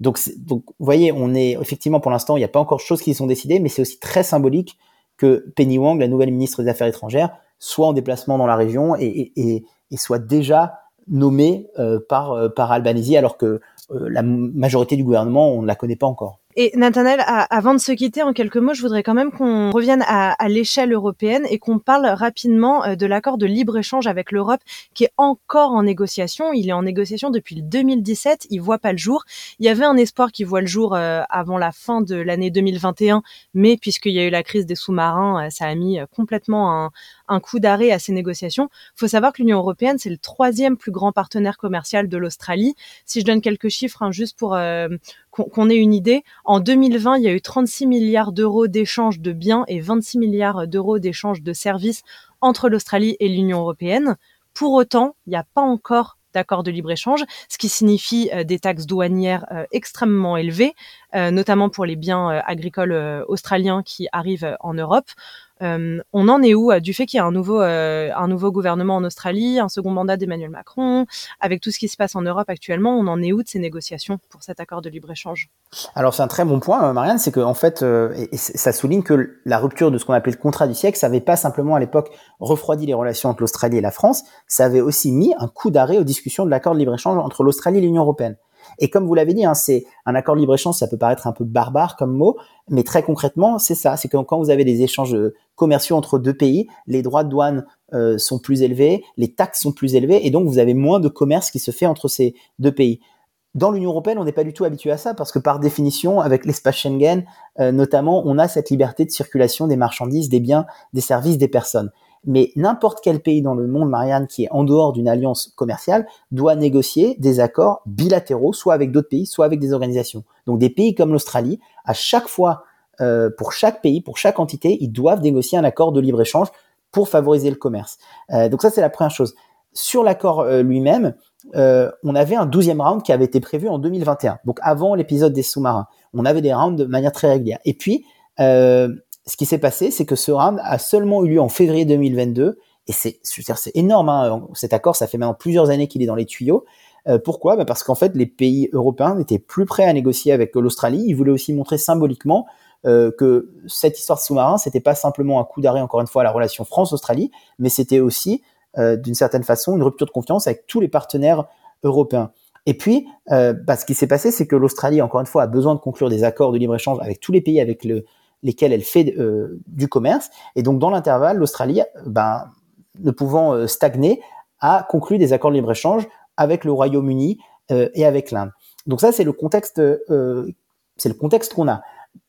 Donc, 0.01 0.19
donc, 0.37 0.63
vous 0.79 0.85
voyez, 0.85 1.11
on 1.11 1.33
est 1.33 1.51
effectivement 1.51 1.99
pour 1.99 2.11
l'instant, 2.11 2.35
il 2.35 2.39
n'y 2.39 2.45
a 2.45 2.49
pas 2.49 2.59
encore 2.59 2.79
de 2.79 2.83
choses 2.83 3.01
qui 3.01 3.13
sont 3.13 3.27
décidées, 3.27 3.59
mais 3.59 3.69
c'est 3.69 3.83
aussi 3.83 3.99
très 3.99 4.23
symbolique 4.23 4.77
que 5.15 5.45
Penny 5.55 5.77
Wang, 5.77 5.99
la 5.99 6.07
nouvelle 6.07 6.31
ministre 6.31 6.63
des 6.63 6.69
Affaires 6.69 6.87
étrangères, 6.87 7.29
soit 7.59 7.87
en 7.87 7.93
déplacement 7.93 8.39
dans 8.39 8.47
la 8.47 8.55
région 8.55 8.95
et, 8.95 9.31
et, 9.35 9.63
et 9.91 9.97
soit 9.97 10.17
déjà 10.17 10.80
nommé 11.07 11.67
euh, 11.79 11.99
par, 11.99 12.31
euh, 12.31 12.49
par 12.49 12.71
Albanese, 12.71 13.15
alors 13.15 13.37
que 13.37 13.59
euh, 13.91 14.09
la 14.09 14.23
majorité 14.23 14.95
du 14.95 15.03
gouvernement, 15.03 15.49
on 15.51 15.61
ne 15.61 15.67
la 15.67 15.75
connaît 15.75 15.95
pas 15.95 16.07
encore. 16.07 16.39
Et 16.57 16.73
Nathanaël, 16.75 17.23
avant 17.25 17.73
de 17.73 17.79
se 17.79 17.93
quitter, 17.93 18.23
en 18.23 18.33
quelques 18.33 18.57
mots, 18.57 18.73
je 18.73 18.81
voudrais 18.81 19.03
quand 19.03 19.13
même 19.13 19.31
qu'on 19.31 19.71
revienne 19.71 20.03
à, 20.05 20.35
l'échelle 20.49 20.91
européenne 20.91 21.45
et 21.49 21.59
qu'on 21.59 21.79
parle 21.79 22.05
rapidement 22.07 22.93
de 22.93 23.05
l'accord 23.05 23.37
de 23.37 23.45
libre-échange 23.45 24.05
avec 24.05 24.33
l'Europe 24.33 24.59
qui 24.93 25.05
est 25.05 25.13
encore 25.15 25.71
en 25.71 25.83
négociation. 25.83 26.51
Il 26.51 26.67
est 26.67 26.73
en 26.73 26.83
négociation 26.83 27.29
depuis 27.29 27.55
le 27.55 27.61
2017, 27.61 28.47
il 28.49 28.59
voit 28.59 28.79
pas 28.79 28.91
le 28.91 28.97
jour. 28.97 29.23
Il 29.59 29.65
y 29.65 29.69
avait 29.69 29.85
un 29.85 29.95
espoir 29.95 30.33
qui 30.33 30.43
voit 30.43 30.59
le 30.59 30.67
jour 30.67 30.93
avant 30.93 31.57
la 31.57 31.71
fin 31.71 32.01
de 32.01 32.17
l'année 32.17 32.49
2021, 32.49 33.23
mais 33.53 33.77
puisqu'il 33.77 34.11
y 34.11 34.19
a 34.19 34.25
eu 34.25 34.29
la 34.29 34.43
crise 34.43 34.65
des 34.65 34.75
sous-marins, 34.75 35.49
ça 35.51 35.67
a 35.67 35.75
mis 35.75 35.99
complètement 36.13 36.83
un, 36.83 36.91
un 37.31 37.39
coup 37.39 37.59
d'arrêt 37.59 37.91
à 37.91 37.99
ces 37.99 38.11
négociations. 38.11 38.69
Il 38.95 38.99
faut 38.99 39.07
savoir 39.07 39.31
que 39.31 39.41
l'Union 39.41 39.57
européenne, 39.57 39.97
c'est 39.97 40.09
le 40.09 40.17
troisième 40.17 40.77
plus 40.77 40.91
grand 40.91 41.11
partenaire 41.13 41.57
commercial 41.57 42.09
de 42.09 42.17
l'Australie. 42.17 42.75
Si 43.05 43.21
je 43.21 43.25
donne 43.25 43.41
quelques 43.41 43.69
chiffres, 43.69 44.03
hein, 44.03 44.11
juste 44.11 44.37
pour 44.37 44.53
euh, 44.53 44.89
qu'on 45.31 45.69
ait 45.69 45.77
une 45.77 45.93
idée, 45.93 46.23
en 46.43 46.59
2020, 46.59 47.17
il 47.17 47.23
y 47.23 47.27
a 47.27 47.33
eu 47.33 47.41
36 47.41 47.87
milliards 47.87 48.33
d'euros 48.33 48.67
d'échanges 48.67 49.19
de 49.19 49.31
biens 49.31 49.63
et 49.67 49.79
26 49.79 50.19
milliards 50.19 50.67
d'euros 50.67 50.99
d'échanges 50.99 51.41
de 51.41 51.53
services 51.53 52.03
entre 52.41 52.69
l'Australie 52.69 53.15
et 53.19 53.29
l'Union 53.29 53.59
européenne. 53.59 54.17
Pour 54.53 54.73
autant, 54.73 55.15
il 55.25 55.29
n'y 55.29 55.37
a 55.37 55.45
pas 55.53 55.61
encore 55.61 56.17
d'accord 56.33 56.63
de 56.63 56.71
libre-échange, 56.71 57.23
ce 57.49 57.57
qui 57.57 57.67
signifie 57.67 58.29
euh, 58.33 58.43
des 58.43 58.59
taxes 58.59 58.85
douanières 58.85 59.45
euh, 59.51 59.65
extrêmement 59.71 60.37
élevées, 60.37 60.73
notamment 61.13 61.69
pour 61.69 61.85
les 61.85 61.97
biens 61.97 62.29
agricoles 62.45 63.25
australiens 63.27 63.83
qui 63.83 64.07
arrivent 64.13 64.55
en 64.61 64.73
Europe. 64.73 65.11
On 65.61 66.27
en 66.27 66.41
est 66.41 66.53
où 66.55 66.71
du 66.79 66.93
fait 66.93 67.05
qu'il 67.05 67.17
y 67.17 67.21
a 67.21 67.25
un 67.25 67.31
nouveau, 67.31 67.59
un 67.59 68.27
nouveau 68.27 68.51
gouvernement 68.51 68.95
en 68.95 69.03
Australie, 69.03 69.59
un 69.59 69.69
second 69.69 69.91
mandat 69.91 70.17
d'Emmanuel 70.17 70.49
Macron, 70.49 71.05
avec 71.39 71.61
tout 71.61 71.71
ce 71.71 71.79
qui 71.79 71.87
se 71.87 71.97
passe 71.97 72.15
en 72.15 72.21
Europe 72.21 72.49
actuellement, 72.49 72.97
on 72.97 73.07
en 73.07 73.21
est 73.21 73.31
où 73.31 73.43
de 73.43 73.47
ces 73.47 73.59
négociations 73.59 74.19
pour 74.29 74.43
cet 74.43 74.59
accord 74.59 74.81
de 74.81 74.89
libre-échange? 74.89 75.49
Alors 75.95 76.13
c'est 76.13 76.23
un 76.23 76.27
très 76.27 76.45
bon 76.45 76.59
point, 76.59 76.91
Marianne, 76.93 77.19
c'est 77.19 77.31
qu'en 77.31 77.43
en 77.43 77.53
fait, 77.53 77.83
et 77.83 78.37
ça 78.37 78.71
souligne 78.71 79.03
que 79.03 79.37
la 79.45 79.59
rupture 79.59 79.91
de 79.91 79.97
ce 79.97 80.05
qu'on 80.05 80.13
appelait 80.13 80.33
le 80.33 80.37
contrat 80.37 80.67
du 80.67 80.73
siècle, 80.73 80.97
ça 80.97 81.07
n'avait 81.07 81.21
pas 81.21 81.35
simplement 81.35 81.75
à 81.75 81.79
l'époque 81.79 82.11
refroidi 82.39 82.85
les 82.85 82.93
relations 82.93 83.29
entre 83.29 83.41
l'Australie 83.41 83.77
et 83.77 83.81
la 83.81 83.91
France, 83.91 84.23
ça 84.47 84.65
avait 84.65 84.81
aussi 84.81 85.11
mis 85.11 85.33
un 85.37 85.47
coup 85.47 85.69
d'arrêt 85.69 85.97
aux 85.97 86.03
discussions 86.03 86.45
de 86.45 86.49
l'accord 86.49 86.73
de 86.73 86.79
libre-échange 86.79 87.17
entre 87.17 87.43
l'Australie 87.43 87.77
et 87.77 87.81
l'Union 87.81 88.01
européenne. 88.01 88.35
Et 88.79 88.89
comme 88.89 89.05
vous 89.05 89.15
l'avez 89.15 89.33
dit, 89.33 89.45
hein, 89.45 89.53
un 90.05 90.15
accord 90.15 90.35
de 90.35 90.41
libre-échange, 90.41 90.75
ça 90.75 90.87
peut 90.87 90.97
paraître 90.97 91.27
un 91.27 91.31
peu 91.31 91.43
barbare 91.43 91.95
comme 91.95 92.13
mot, 92.13 92.37
mais 92.69 92.83
très 92.83 93.03
concrètement, 93.03 93.59
c'est 93.59 93.75
ça. 93.75 93.97
C'est 93.97 94.07
que 94.07 94.17
quand 94.17 94.39
vous 94.39 94.49
avez 94.49 94.65
des 94.65 94.81
échanges 94.81 95.15
commerciaux 95.55 95.95
entre 95.95 96.19
deux 96.19 96.35
pays, 96.35 96.67
les 96.87 97.01
droits 97.01 97.23
de 97.23 97.29
douane 97.29 97.65
euh, 97.93 98.17
sont 98.17 98.39
plus 98.39 98.61
élevés, 98.61 99.03
les 99.17 99.33
taxes 99.33 99.61
sont 99.61 99.71
plus 99.71 99.95
élevées, 99.95 100.25
et 100.25 100.31
donc 100.31 100.47
vous 100.47 100.59
avez 100.59 100.73
moins 100.73 100.99
de 100.99 101.09
commerce 101.09 101.51
qui 101.51 101.59
se 101.59 101.71
fait 101.71 101.85
entre 101.85 102.07
ces 102.07 102.33
deux 102.59 102.71
pays. 102.71 102.99
Dans 103.53 103.69
l'Union 103.71 103.89
européenne, 103.89 104.17
on 104.17 104.23
n'est 104.23 104.31
pas 104.31 104.45
du 104.45 104.53
tout 104.53 104.63
habitué 104.63 104.91
à 104.91 104.97
ça 104.97 105.13
parce 105.13 105.33
que 105.33 105.39
par 105.39 105.59
définition, 105.59 106.21
avec 106.21 106.45
l'espace 106.45 106.77
Schengen, 106.77 107.25
euh, 107.59 107.73
notamment, 107.73 108.23
on 108.25 108.37
a 108.37 108.47
cette 108.47 108.69
liberté 108.69 109.03
de 109.03 109.11
circulation 109.11 109.67
des 109.67 109.75
marchandises, 109.75 110.29
des 110.29 110.39
biens, 110.39 110.65
des 110.93 111.01
services, 111.01 111.37
des 111.37 111.49
personnes. 111.49 111.91
Mais 112.25 112.51
n'importe 112.55 112.99
quel 113.03 113.19
pays 113.19 113.41
dans 113.41 113.55
le 113.55 113.67
monde, 113.67 113.89
Marianne, 113.89 114.27
qui 114.27 114.43
est 114.43 114.51
en 114.51 114.63
dehors 114.63 114.93
d'une 114.93 115.07
alliance 115.07 115.51
commerciale, 115.55 116.05
doit 116.31 116.55
négocier 116.55 117.15
des 117.19 117.39
accords 117.39 117.81
bilatéraux, 117.85 118.53
soit 118.53 118.73
avec 118.73 118.91
d'autres 118.91 119.09
pays, 119.09 119.25
soit 119.25 119.45
avec 119.45 119.59
des 119.59 119.73
organisations. 119.73 120.23
Donc 120.45 120.59
des 120.59 120.69
pays 120.69 120.93
comme 120.93 121.11
l'Australie, 121.11 121.59
à 121.85 121.93
chaque 121.93 122.27
fois, 122.27 122.63
euh, 123.01 123.29
pour 123.35 123.53
chaque 123.53 123.81
pays, 123.81 124.01
pour 124.01 124.17
chaque 124.17 124.39
entité, 124.39 124.77
ils 124.81 124.91
doivent 124.91 125.21
négocier 125.21 125.57
un 125.57 125.63
accord 125.63 125.91
de 125.91 125.99
libre-échange 125.99 126.49
pour 126.91 127.09
favoriser 127.09 127.49
le 127.49 127.55
commerce. 127.55 127.97
Euh, 128.31 128.49
donc 128.49 128.61
ça, 128.61 128.69
c'est 128.69 128.81
la 128.81 128.89
première 128.89 129.11
chose. 129.11 129.33
Sur 129.73 130.03
l'accord 130.03 130.41
euh, 130.41 130.61
lui-même, 130.61 131.15
on 131.55 132.15
avait 132.15 132.35
un 132.35 132.45
douzième 132.45 132.81
round 132.81 133.01
qui 133.01 133.11
avait 133.11 133.25
été 133.25 133.39
prévu 133.39 133.67
en 133.67 133.79
2021, 133.79 134.37
donc 134.45 134.59
avant 134.61 134.93
l'épisode 134.93 135.33
des 135.33 135.41
sous-marins. 135.41 135.87
On 136.13 136.25
avait 136.25 136.41
des 136.41 136.53
rounds 136.53 136.77
de 136.77 136.85
manière 136.85 137.11
très 137.11 137.29
régulière. 137.29 137.57
Et 137.65 137.73
puis, 137.73 138.05
ce 139.25 139.37
qui 139.37 139.45
s'est 139.45 139.59
passé, 139.59 139.91
c'est 139.91 140.05
que 140.05 140.15
ce 140.15 140.31
round 140.31 140.59
a 140.63 140.77
seulement 140.77 141.23
eu 141.23 141.29
lieu 141.29 141.41
en 141.41 141.49
février 141.49 141.85
2022, 141.85 142.57
et 142.87 142.91
c'est 142.91 143.21
énorme. 143.75 144.09
Hein. 144.09 144.47
Cet 144.53 144.73
accord, 144.73 144.95
ça 144.95 145.07
fait 145.07 145.17
maintenant 145.17 145.35
plusieurs 145.35 145.69
années 145.69 145.87
qu'il 145.87 146.01
est 146.01 146.07
dans 146.07 146.15
les 146.15 146.25
tuyaux. 146.25 146.65
Euh, 147.07 147.19
pourquoi? 147.19 147.55
Bah 147.55 147.65
Parce 147.65 147.83
qu'en 147.83 147.95
fait, 147.95 148.15
les 148.15 148.25
pays 148.25 148.69
européens 148.73 149.15
n'étaient 149.15 149.39
plus 149.39 149.65
prêts 149.65 149.85
à 149.85 149.93
négocier 149.93 150.31
avec 150.31 150.55
l'Australie. 150.55 151.03
Ils 151.07 151.13
voulaient 151.13 151.31
aussi 151.31 151.53
montrer 151.53 151.77
symboliquement 151.77 152.47
euh, 152.87 153.11
que 153.15 153.51
cette 153.67 153.99
histoire 153.99 154.17
de 154.17 154.23
sous-marin, 154.23 154.57
c'était 154.57 154.79
pas 154.79 154.95
simplement 154.95 155.39
un 155.39 155.43
coup 155.43 155.61
d'arrêt, 155.61 155.81
encore 155.81 156.01
une 156.01 156.07
fois, 156.07 156.23
à 156.23 156.25
la 156.25 156.31
relation 156.31 156.65
France-Australie, 156.65 157.31
mais 157.59 157.69
c'était 157.69 157.99
aussi, 157.99 158.41
euh, 158.77 158.95
d'une 158.95 159.13
certaine 159.13 159.43
façon, 159.43 159.75
une 159.75 159.83
rupture 159.83 160.07
de 160.07 160.11
confiance 160.11 160.47
avec 160.47 160.65
tous 160.65 160.79
les 160.79 160.87
partenaires 160.87 161.45
européens. 161.83 162.31
Et 162.65 162.75
puis, 162.75 163.07
euh, 163.31 163.53
bah, 163.53 163.75
ce 163.75 163.85
qui 163.85 163.93
s'est 163.93 164.07
passé, 164.07 164.31
c'est 164.31 164.47
que 164.47 164.55
l'Australie, 164.55 165.01
encore 165.01 165.19
une 165.19 165.27
fois, 165.27 165.43
a 165.43 165.47
besoin 165.47 165.75
de 165.75 165.79
conclure 165.79 166.09
des 166.09 166.23
accords 166.23 166.51
de 166.51 166.57
libre-échange 166.57 166.99
avec 167.01 167.19
tous 167.19 167.31
les 167.31 167.41
pays 167.41 167.59
avec 167.61 167.85
le, 167.85 168.05
lesquels 168.43 168.73
elle 168.73 168.83
fait 168.83 169.15
euh, 169.17 169.59
du 169.67 169.87
commerce. 169.87 170.29
Et 170.55 170.63
donc, 170.63 170.79
dans 170.79 170.89
l'intervalle, 170.89 171.37
l'Australie, 171.37 171.81
ben, 172.05 172.49
ne 172.99 173.11
pouvant 173.11 173.53
euh, 173.53 173.67
stagner, 173.67 174.21
a 174.59 174.85
conclu 174.89 175.17
des 175.17 175.33
accords 175.33 175.51
de 175.51 175.55
libre-échange 175.55 176.07
avec 176.37 176.65
le 176.65 176.71
Royaume-Uni 176.71 177.39
euh, 177.71 177.89
et 177.93 178.05
avec 178.05 178.31
l'Inde. 178.31 178.51
Donc 178.87 179.01
ça, 179.01 179.11
c'est 179.11 179.23
le 179.23 179.33
contexte, 179.33 179.81
c'est 180.97 181.09
le 181.09 181.15
contexte 181.15 181.53
qu'on 181.53 181.67
a. 181.67 181.81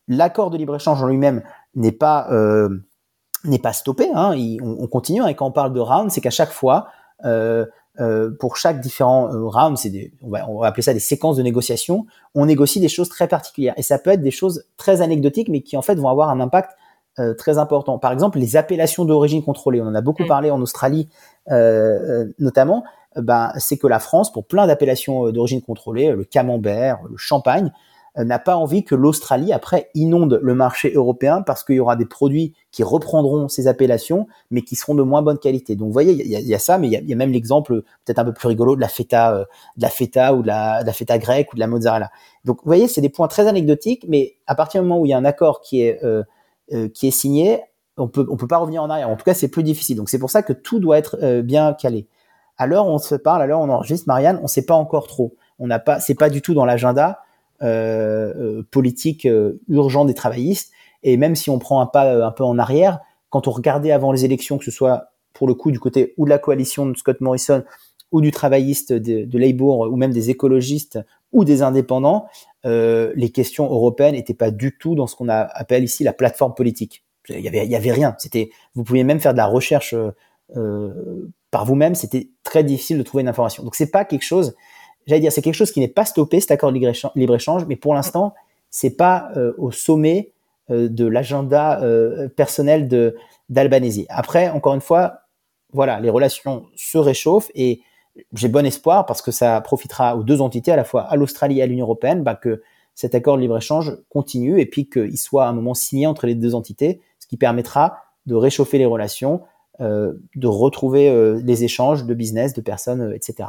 L'accord 0.06 0.50
de 0.50 0.58
libre-échange 0.58 1.02
en 1.02 1.06
lui-même 1.06 1.42
n'est 1.74 1.92
pas 1.92 2.28
n'est 3.44 3.58
pas 3.58 3.72
stoppé. 3.72 4.08
Hein, 4.14 4.36
on, 4.62 4.76
on, 4.80 4.86
continue. 4.86 5.26
Et 5.28 5.34
quand 5.34 5.46
on 5.46 5.50
parle 5.50 5.72
de 5.72 5.80
round, 5.80 6.10
c'est 6.10 6.20
qu'à 6.20 6.30
chaque 6.30 6.50
fois, 6.50 6.88
euh, 8.00 8.30
pour 8.40 8.56
chaque 8.56 8.80
différent 8.80 9.32
euh, 9.32 9.46
round, 9.46 9.76
c'est 9.76 9.90
des, 9.90 10.12
on 10.22 10.30
va, 10.30 10.48
on 10.48 10.60
va, 10.60 10.68
appeler 10.68 10.82
ça 10.82 10.94
des 10.94 11.00
séquences 11.00 11.36
de 11.36 11.42
négociation, 11.42 12.06
on 12.34 12.46
négocie 12.46 12.80
des 12.80 12.88
choses 12.88 13.08
très 13.08 13.28
particulières. 13.28 13.74
Et 13.76 13.82
ça 13.82 13.98
peut 13.98 14.10
être 14.10 14.22
des 14.22 14.30
choses 14.30 14.64
très 14.76 15.02
anecdotiques, 15.02 15.48
mais 15.48 15.60
qui 15.60 15.76
en 15.76 15.82
fait 15.82 15.96
vont 15.96 16.08
avoir 16.08 16.30
un 16.30 16.40
impact 16.40 16.70
euh, 17.18 17.34
très 17.34 17.58
important. 17.58 17.98
Par 17.98 18.10
exemple, 18.10 18.38
les 18.38 18.56
appellations 18.56 19.04
d'origine 19.04 19.44
contrôlée. 19.44 19.82
On 19.82 19.86
en 19.86 19.94
a 19.94 20.00
beaucoup 20.00 20.22
mm. 20.22 20.28
parlé 20.28 20.50
en 20.50 20.60
Australie, 20.62 21.10
euh, 21.50 22.26
notamment. 22.38 22.84
Ben, 23.16 23.52
c'est 23.58 23.76
que 23.76 23.86
la 23.86 23.98
France, 23.98 24.32
pour 24.32 24.46
plein 24.46 24.66
d'appellations 24.66 25.30
d'origine 25.30 25.60
contrôlée, 25.60 26.10
le 26.12 26.24
camembert, 26.24 27.00
le 27.10 27.18
champagne, 27.18 27.70
n'a 28.16 28.38
pas 28.38 28.56
envie 28.56 28.84
que 28.84 28.94
l'Australie, 28.94 29.52
après, 29.52 29.88
inonde 29.94 30.38
le 30.42 30.54
marché 30.54 30.92
européen 30.92 31.42
parce 31.42 31.64
qu'il 31.64 31.76
y 31.76 31.80
aura 31.80 31.96
des 31.96 32.04
produits 32.04 32.54
qui 32.70 32.82
reprendront 32.82 33.48
ces 33.48 33.68
appellations, 33.68 34.26
mais 34.50 34.62
qui 34.62 34.76
seront 34.76 34.94
de 34.94 35.02
moins 35.02 35.22
bonne 35.22 35.38
qualité. 35.38 35.76
Donc, 35.76 35.88
vous 35.88 35.92
voyez, 35.92 36.12
il 36.12 36.28
y, 36.28 36.54
a, 36.54 36.58
ça, 36.58 36.78
mais 36.78 36.88
il 36.88 37.08
y 37.08 37.12
a, 37.12 37.16
même 37.16 37.32
l'exemple 37.32 37.82
peut-être 38.04 38.18
un 38.18 38.24
peu 38.24 38.34
plus 38.34 38.48
rigolo 38.48 38.76
de 38.76 38.80
la 38.80 38.88
feta, 38.88 39.34
euh, 39.34 39.44
de 39.76 39.82
la 39.82 39.88
feta 39.88 40.34
ou 40.34 40.42
de 40.42 40.48
la, 40.48 40.84
feta 40.92 41.18
grecque 41.18 41.52
ou 41.52 41.56
de 41.56 41.60
la 41.60 41.66
mozzarella. 41.66 42.10
Donc, 42.44 42.58
vous 42.58 42.66
voyez, 42.68 42.88
c'est 42.88 43.00
des 43.00 43.08
points 43.08 43.28
très 43.28 43.46
anecdotiques, 43.48 44.04
mais 44.08 44.36
à 44.46 44.54
partir 44.54 44.82
du 44.82 44.88
moment 44.88 45.00
où 45.00 45.06
il 45.06 45.10
y 45.10 45.14
a 45.14 45.18
un 45.18 45.24
accord 45.24 45.60
qui 45.62 45.82
est, 45.82 46.04
euh, 46.04 46.22
qui 46.94 47.08
est 47.08 47.12
signé, 47.12 47.60
on 47.96 48.08
peut, 48.08 48.26
on 48.30 48.36
peut 48.36 48.46
pas 48.46 48.58
revenir 48.58 48.82
en 48.82 48.90
arrière. 48.90 49.08
En 49.08 49.16
tout 49.16 49.24
cas, 49.24 49.34
c'est 49.34 49.48
plus 49.48 49.62
difficile. 49.62 49.96
Donc, 49.96 50.10
c'est 50.10 50.18
pour 50.18 50.30
ça 50.30 50.42
que 50.42 50.52
tout 50.52 50.80
doit 50.80 50.98
être 50.98 51.40
bien 51.42 51.74
calé. 51.74 52.08
À 52.58 52.66
l'heure 52.66 52.86
on 52.86 52.98
se 52.98 53.14
parle, 53.14 53.42
à 53.42 53.46
l'heure 53.46 53.60
on 53.60 53.68
enregistre, 53.70 54.06
Marianne, 54.06 54.38
on 54.42 54.46
sait 54.46 54.64
pas 54.64 54.74
encore 54.74 55.06
trop. 55.06 55.34
On 55.58 55.66
n'a 55.66 55.78
pas, 55.78 56.00
c'est 56.00 56.14
pas 56.14 56.30
du 56.30 56.42
tout 56.42 56.54
dans 56.54 56.64
l'agenda. 56.64 57.20
Euh, 57.62 58.32
euh, 58.36 58.62
politique 58.72 59.24
euh, 59.24 59.60
urgent 59.68 60.04
des 60.04 60.14
travaillistes. 60.14 60.72
Et 61.04 61.16
même 61.16 61.36
si 61.36 61.48
on 61.48 61.60
prend 61.60 61.80
un 61.80 61.86
pas 61.86 62.26
un 62.26 62.32
peu 62.32 62.42
en 62.42 62.58
arrière, 62.58 62.98
quand 63.30 63.46
on 63.46 63.52
regardait 63.52 63.92
avant 63.92 64.10
les 64.10 64.24
élections, 64.24 64.58
que 64.58 64.64
ce 64.64 64.72
soit 64.72 65.12
pour 65.32 65.46
le 65.46 65.54
coup 65.54 65.70
du 65.70 65.78
côté 65.78 66.12
ou 66.16 66.24
de 66.24 66.30
la 66.30 66.38
coalition 66.38 66.86
de 66.86 66.96
Scott 66.96 67.20
Morrison 67.20 67.62
ou 68.10 68.20
du 68.20 68.32
travailliste 68.32 68.92
de, 68.92 69.38
Labour 69.38 69.88
ou 69.92 69.96
même 69.96 70.12
des 70.12 70.28
écologistes 70.28 70.98
ou 71.30 71.44
des 71.44 71.62
indépendants, 71.62 72.26
les 72.64 73.30
questions 73.32 73.70
européennes 73.70 74.16
n'étaient 74.16 74.34
pas 74.34 74.50
du 74.50 74.76
tout 74.76 74.94
dans 74.94 75.06
ce 75.06 75.14
qu'on 75.14 75.28
appelle 75.28 75.84
ici 75.84 76.02
la 76.02 76.12
plateforme 76.12 76.54
politique. 76.54 77.04
Il 77.28 77.40
y 77.40 77.48
avait, 77.48 77.64
il 77.64 77.70
y 77.70 77.76
avait 77.76 77.92
rien. 77.92 78.14
C'était, 78.18 78.50
vous 78.74 78.82
pouviez 78.82 79.04
même 79.04 79.20
faire 79.20 79.32
de 79.32 79.38
la 79.38 79.46
recherche 79.46 79.94
par 81.50 81.64
vous-même. 81.64 81.94
C'était 81.94 82.28
très 82.42 82.64
difficile 82.64 82.98
de 82.98 83.02
trouver 83.02 83.22
une 83.22 83.28
information. 83.28 83.62
Donc 83.62 83.76
c'est 83.76 83.90
pas 83.90 84.04
quelque 84.04 84.24
chose 84.24 84.54
j'allais 85.06 85.20
dire, 85.20 85.32
c'est 85.32 85.42
quelque 85.42 85.54
chose 85.54 85.72
qui 85.72 85.80
n'est 85.80 85.88
pas 85.88 86.04
stoppé, 86.04 86.40
cet 86.40 86.50
accord 86.50 86.72
de 86.72 86.78
libre-échange, 87.14 87.66
mais 87.66 87.76
pour 87.76 87.94
l'instant, 87.94 88.34
c'est 88.70 88.96
pas 88.96 89.30
euh, 89.36 89.52
au 89.58 89.70
sommet 89.70 90.32
euh, 90.70 90.88
de 90.88 91.06
l'agenda 91.06 91.80
euh, 91.82 92.28
personnel 92.28 92.88
de 92.88 93.16
d'Albanésie. 93.48 94.06
Après, 94.08 94.48
encore 94.48 94.74
une 94.74 94.80
fois, 94.80 95.20
voilà, 95.72 96.00
les 96.00 96.10
relations 96.10 96.66
se 96.74 96.96
réchauffent 96.96 97.50
et 97.54 97.82
j'ai 98.32 98.48
bon 98.48 98.64
espoir 98.64 99.04
parce 99.04 99.20
que 99.20 99.30
ça 99.30 99.60
profitera 99.60 100.16
aux 100.16 100.22
deux 100.22 100.40
entités, 100.40 100.72
à 100.72 100.76
la 100.76 100.84
fois 100.84 101.02
à 101.02 101.16
l'Australie 101.16 101.58
et 101.58 101.62
à 101.62 101.66
l'Union 101.66 101.84
européenne, 101.84 102.22
bah, 102.22 102.34
que 102.34 102.62
cet 102.94 103.14
accord 103.14 103.36
de 103.36 103.42
libre-échange 103.42 103.96
continue 104.08 104.58
et 104.58 104.66
puis 104.66 104.88
qu'il 104.88 105.18
soit 105.18 105.44
à 105.44 105.48
un 105.48 105.52
moment 105.52 105.74
signé 105.74 106.06
entre 106.06 106.26
les 106.26 106.34
deux 106.34 106.54
entités, 106.54 107.00
ce 107.18 107.26
qui 107.26 107.36
permettra 107.36 107.98
de 108.26 108.34
réchauffer 108.34 108.78
les 108.78 108.86
relations, 108.86 109.42
de 109.80 110.46
retrouver 110.46 111.40
les 111.42 111.64
échanges 111.64 112.04
de 112.04 112.14
business, 112.14 112.52
de 112.52 112.60
personnes, 112.60 113.12
etc 113.14 113.48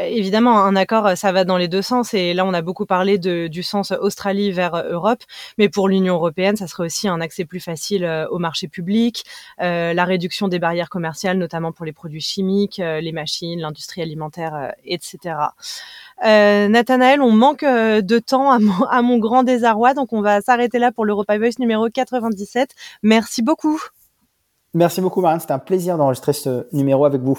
évidemment, 0.00 0.58
un 0.58 0.76
accord, 0.76 1.16
ça 1.16 1.32
va 1.32 1.44
dans 1.44 1.56
les 1.56 1.68
deux 1.68 1.82
sens. 1.82 2.14
Et 2.14 2.34
là, 2.34 2.44
on 2.44 2.54
a 2.54 2.62
beaucoup 2.62 2.86
parlé 2.86 3.18
du 3.18 3.62
sens 3.62 3.92
Australie 3.92 4.52
vers 4.52 4.84
Europe. 4.90 5.20
Mais 5.58 5.68
pour 5.68 5.88
l'Union 5.88 6.14
européenne, 6.14 6.56
ça 6.56 6.66
serait 6.66 6.84
aussi 6.84 7.08
un 7.08 7.20
accès 7.20 7.44
plus 7.44 7.60
facile 7.60 8.04
euh, 8.04 8.26
au 8.28 8.38
marché 8.38 8.68
public, 8.68 9.24
euh, 9.60 9.92
la 9.92 10.04
réduction 10.04 10.48
des 10.48 10.58
barrières 10.58 10.88
commerciales, 10.88 11.38
notamment 11.38 11.72
pour 11.72 11.84
les 11.84 11.92
produits 11.92 12.20
chimiques, 12.20 12.80
euh, 12.80 13.00
les 13.00 13.12
machines, 13.12 13.60
l'industrie 13.60 14.02
alimentaire, 14.02 14.72
etc. 14.84 15.18
Euh, 16.24 16.68
Nathanaël, 16.68 17.20
on 17.20 17.32
manque 17.32 17.64
de 17.64 18.18
temps 18.18 18.50
à 18.50 18.58
mon, 18.58 18.84
à 18.90 19.02
mon 19.02 19.18
grand 19.18 19.42
désarroi. 19.42 19.94
Donc, 19.94 20.12
on 20.12 20.20
va 20.20 20.40
s'arrêter 20.40 20.78
là 20.78 20.92
pour 20.92 21.04
l'Europa 21.04 21.38
Voice 21.38 21.58
numéro 21.58 21.88
97. 21.88 22.70
Merci 23.02 23.42
beaucoup. 23.42 23.80
Merci 24.74 25.00
beaucoup, 25.00 25.20
Marine. 25.20 25.40
C'était 25.40 25.52
un 25.52 25.58
plaisir 25.58 25.96
d'enregistrer 25.96 26.32
ce 26.32 26.66
numéro 26.72 27.04
avec 27.04 27.20
vous. 27.20 27.38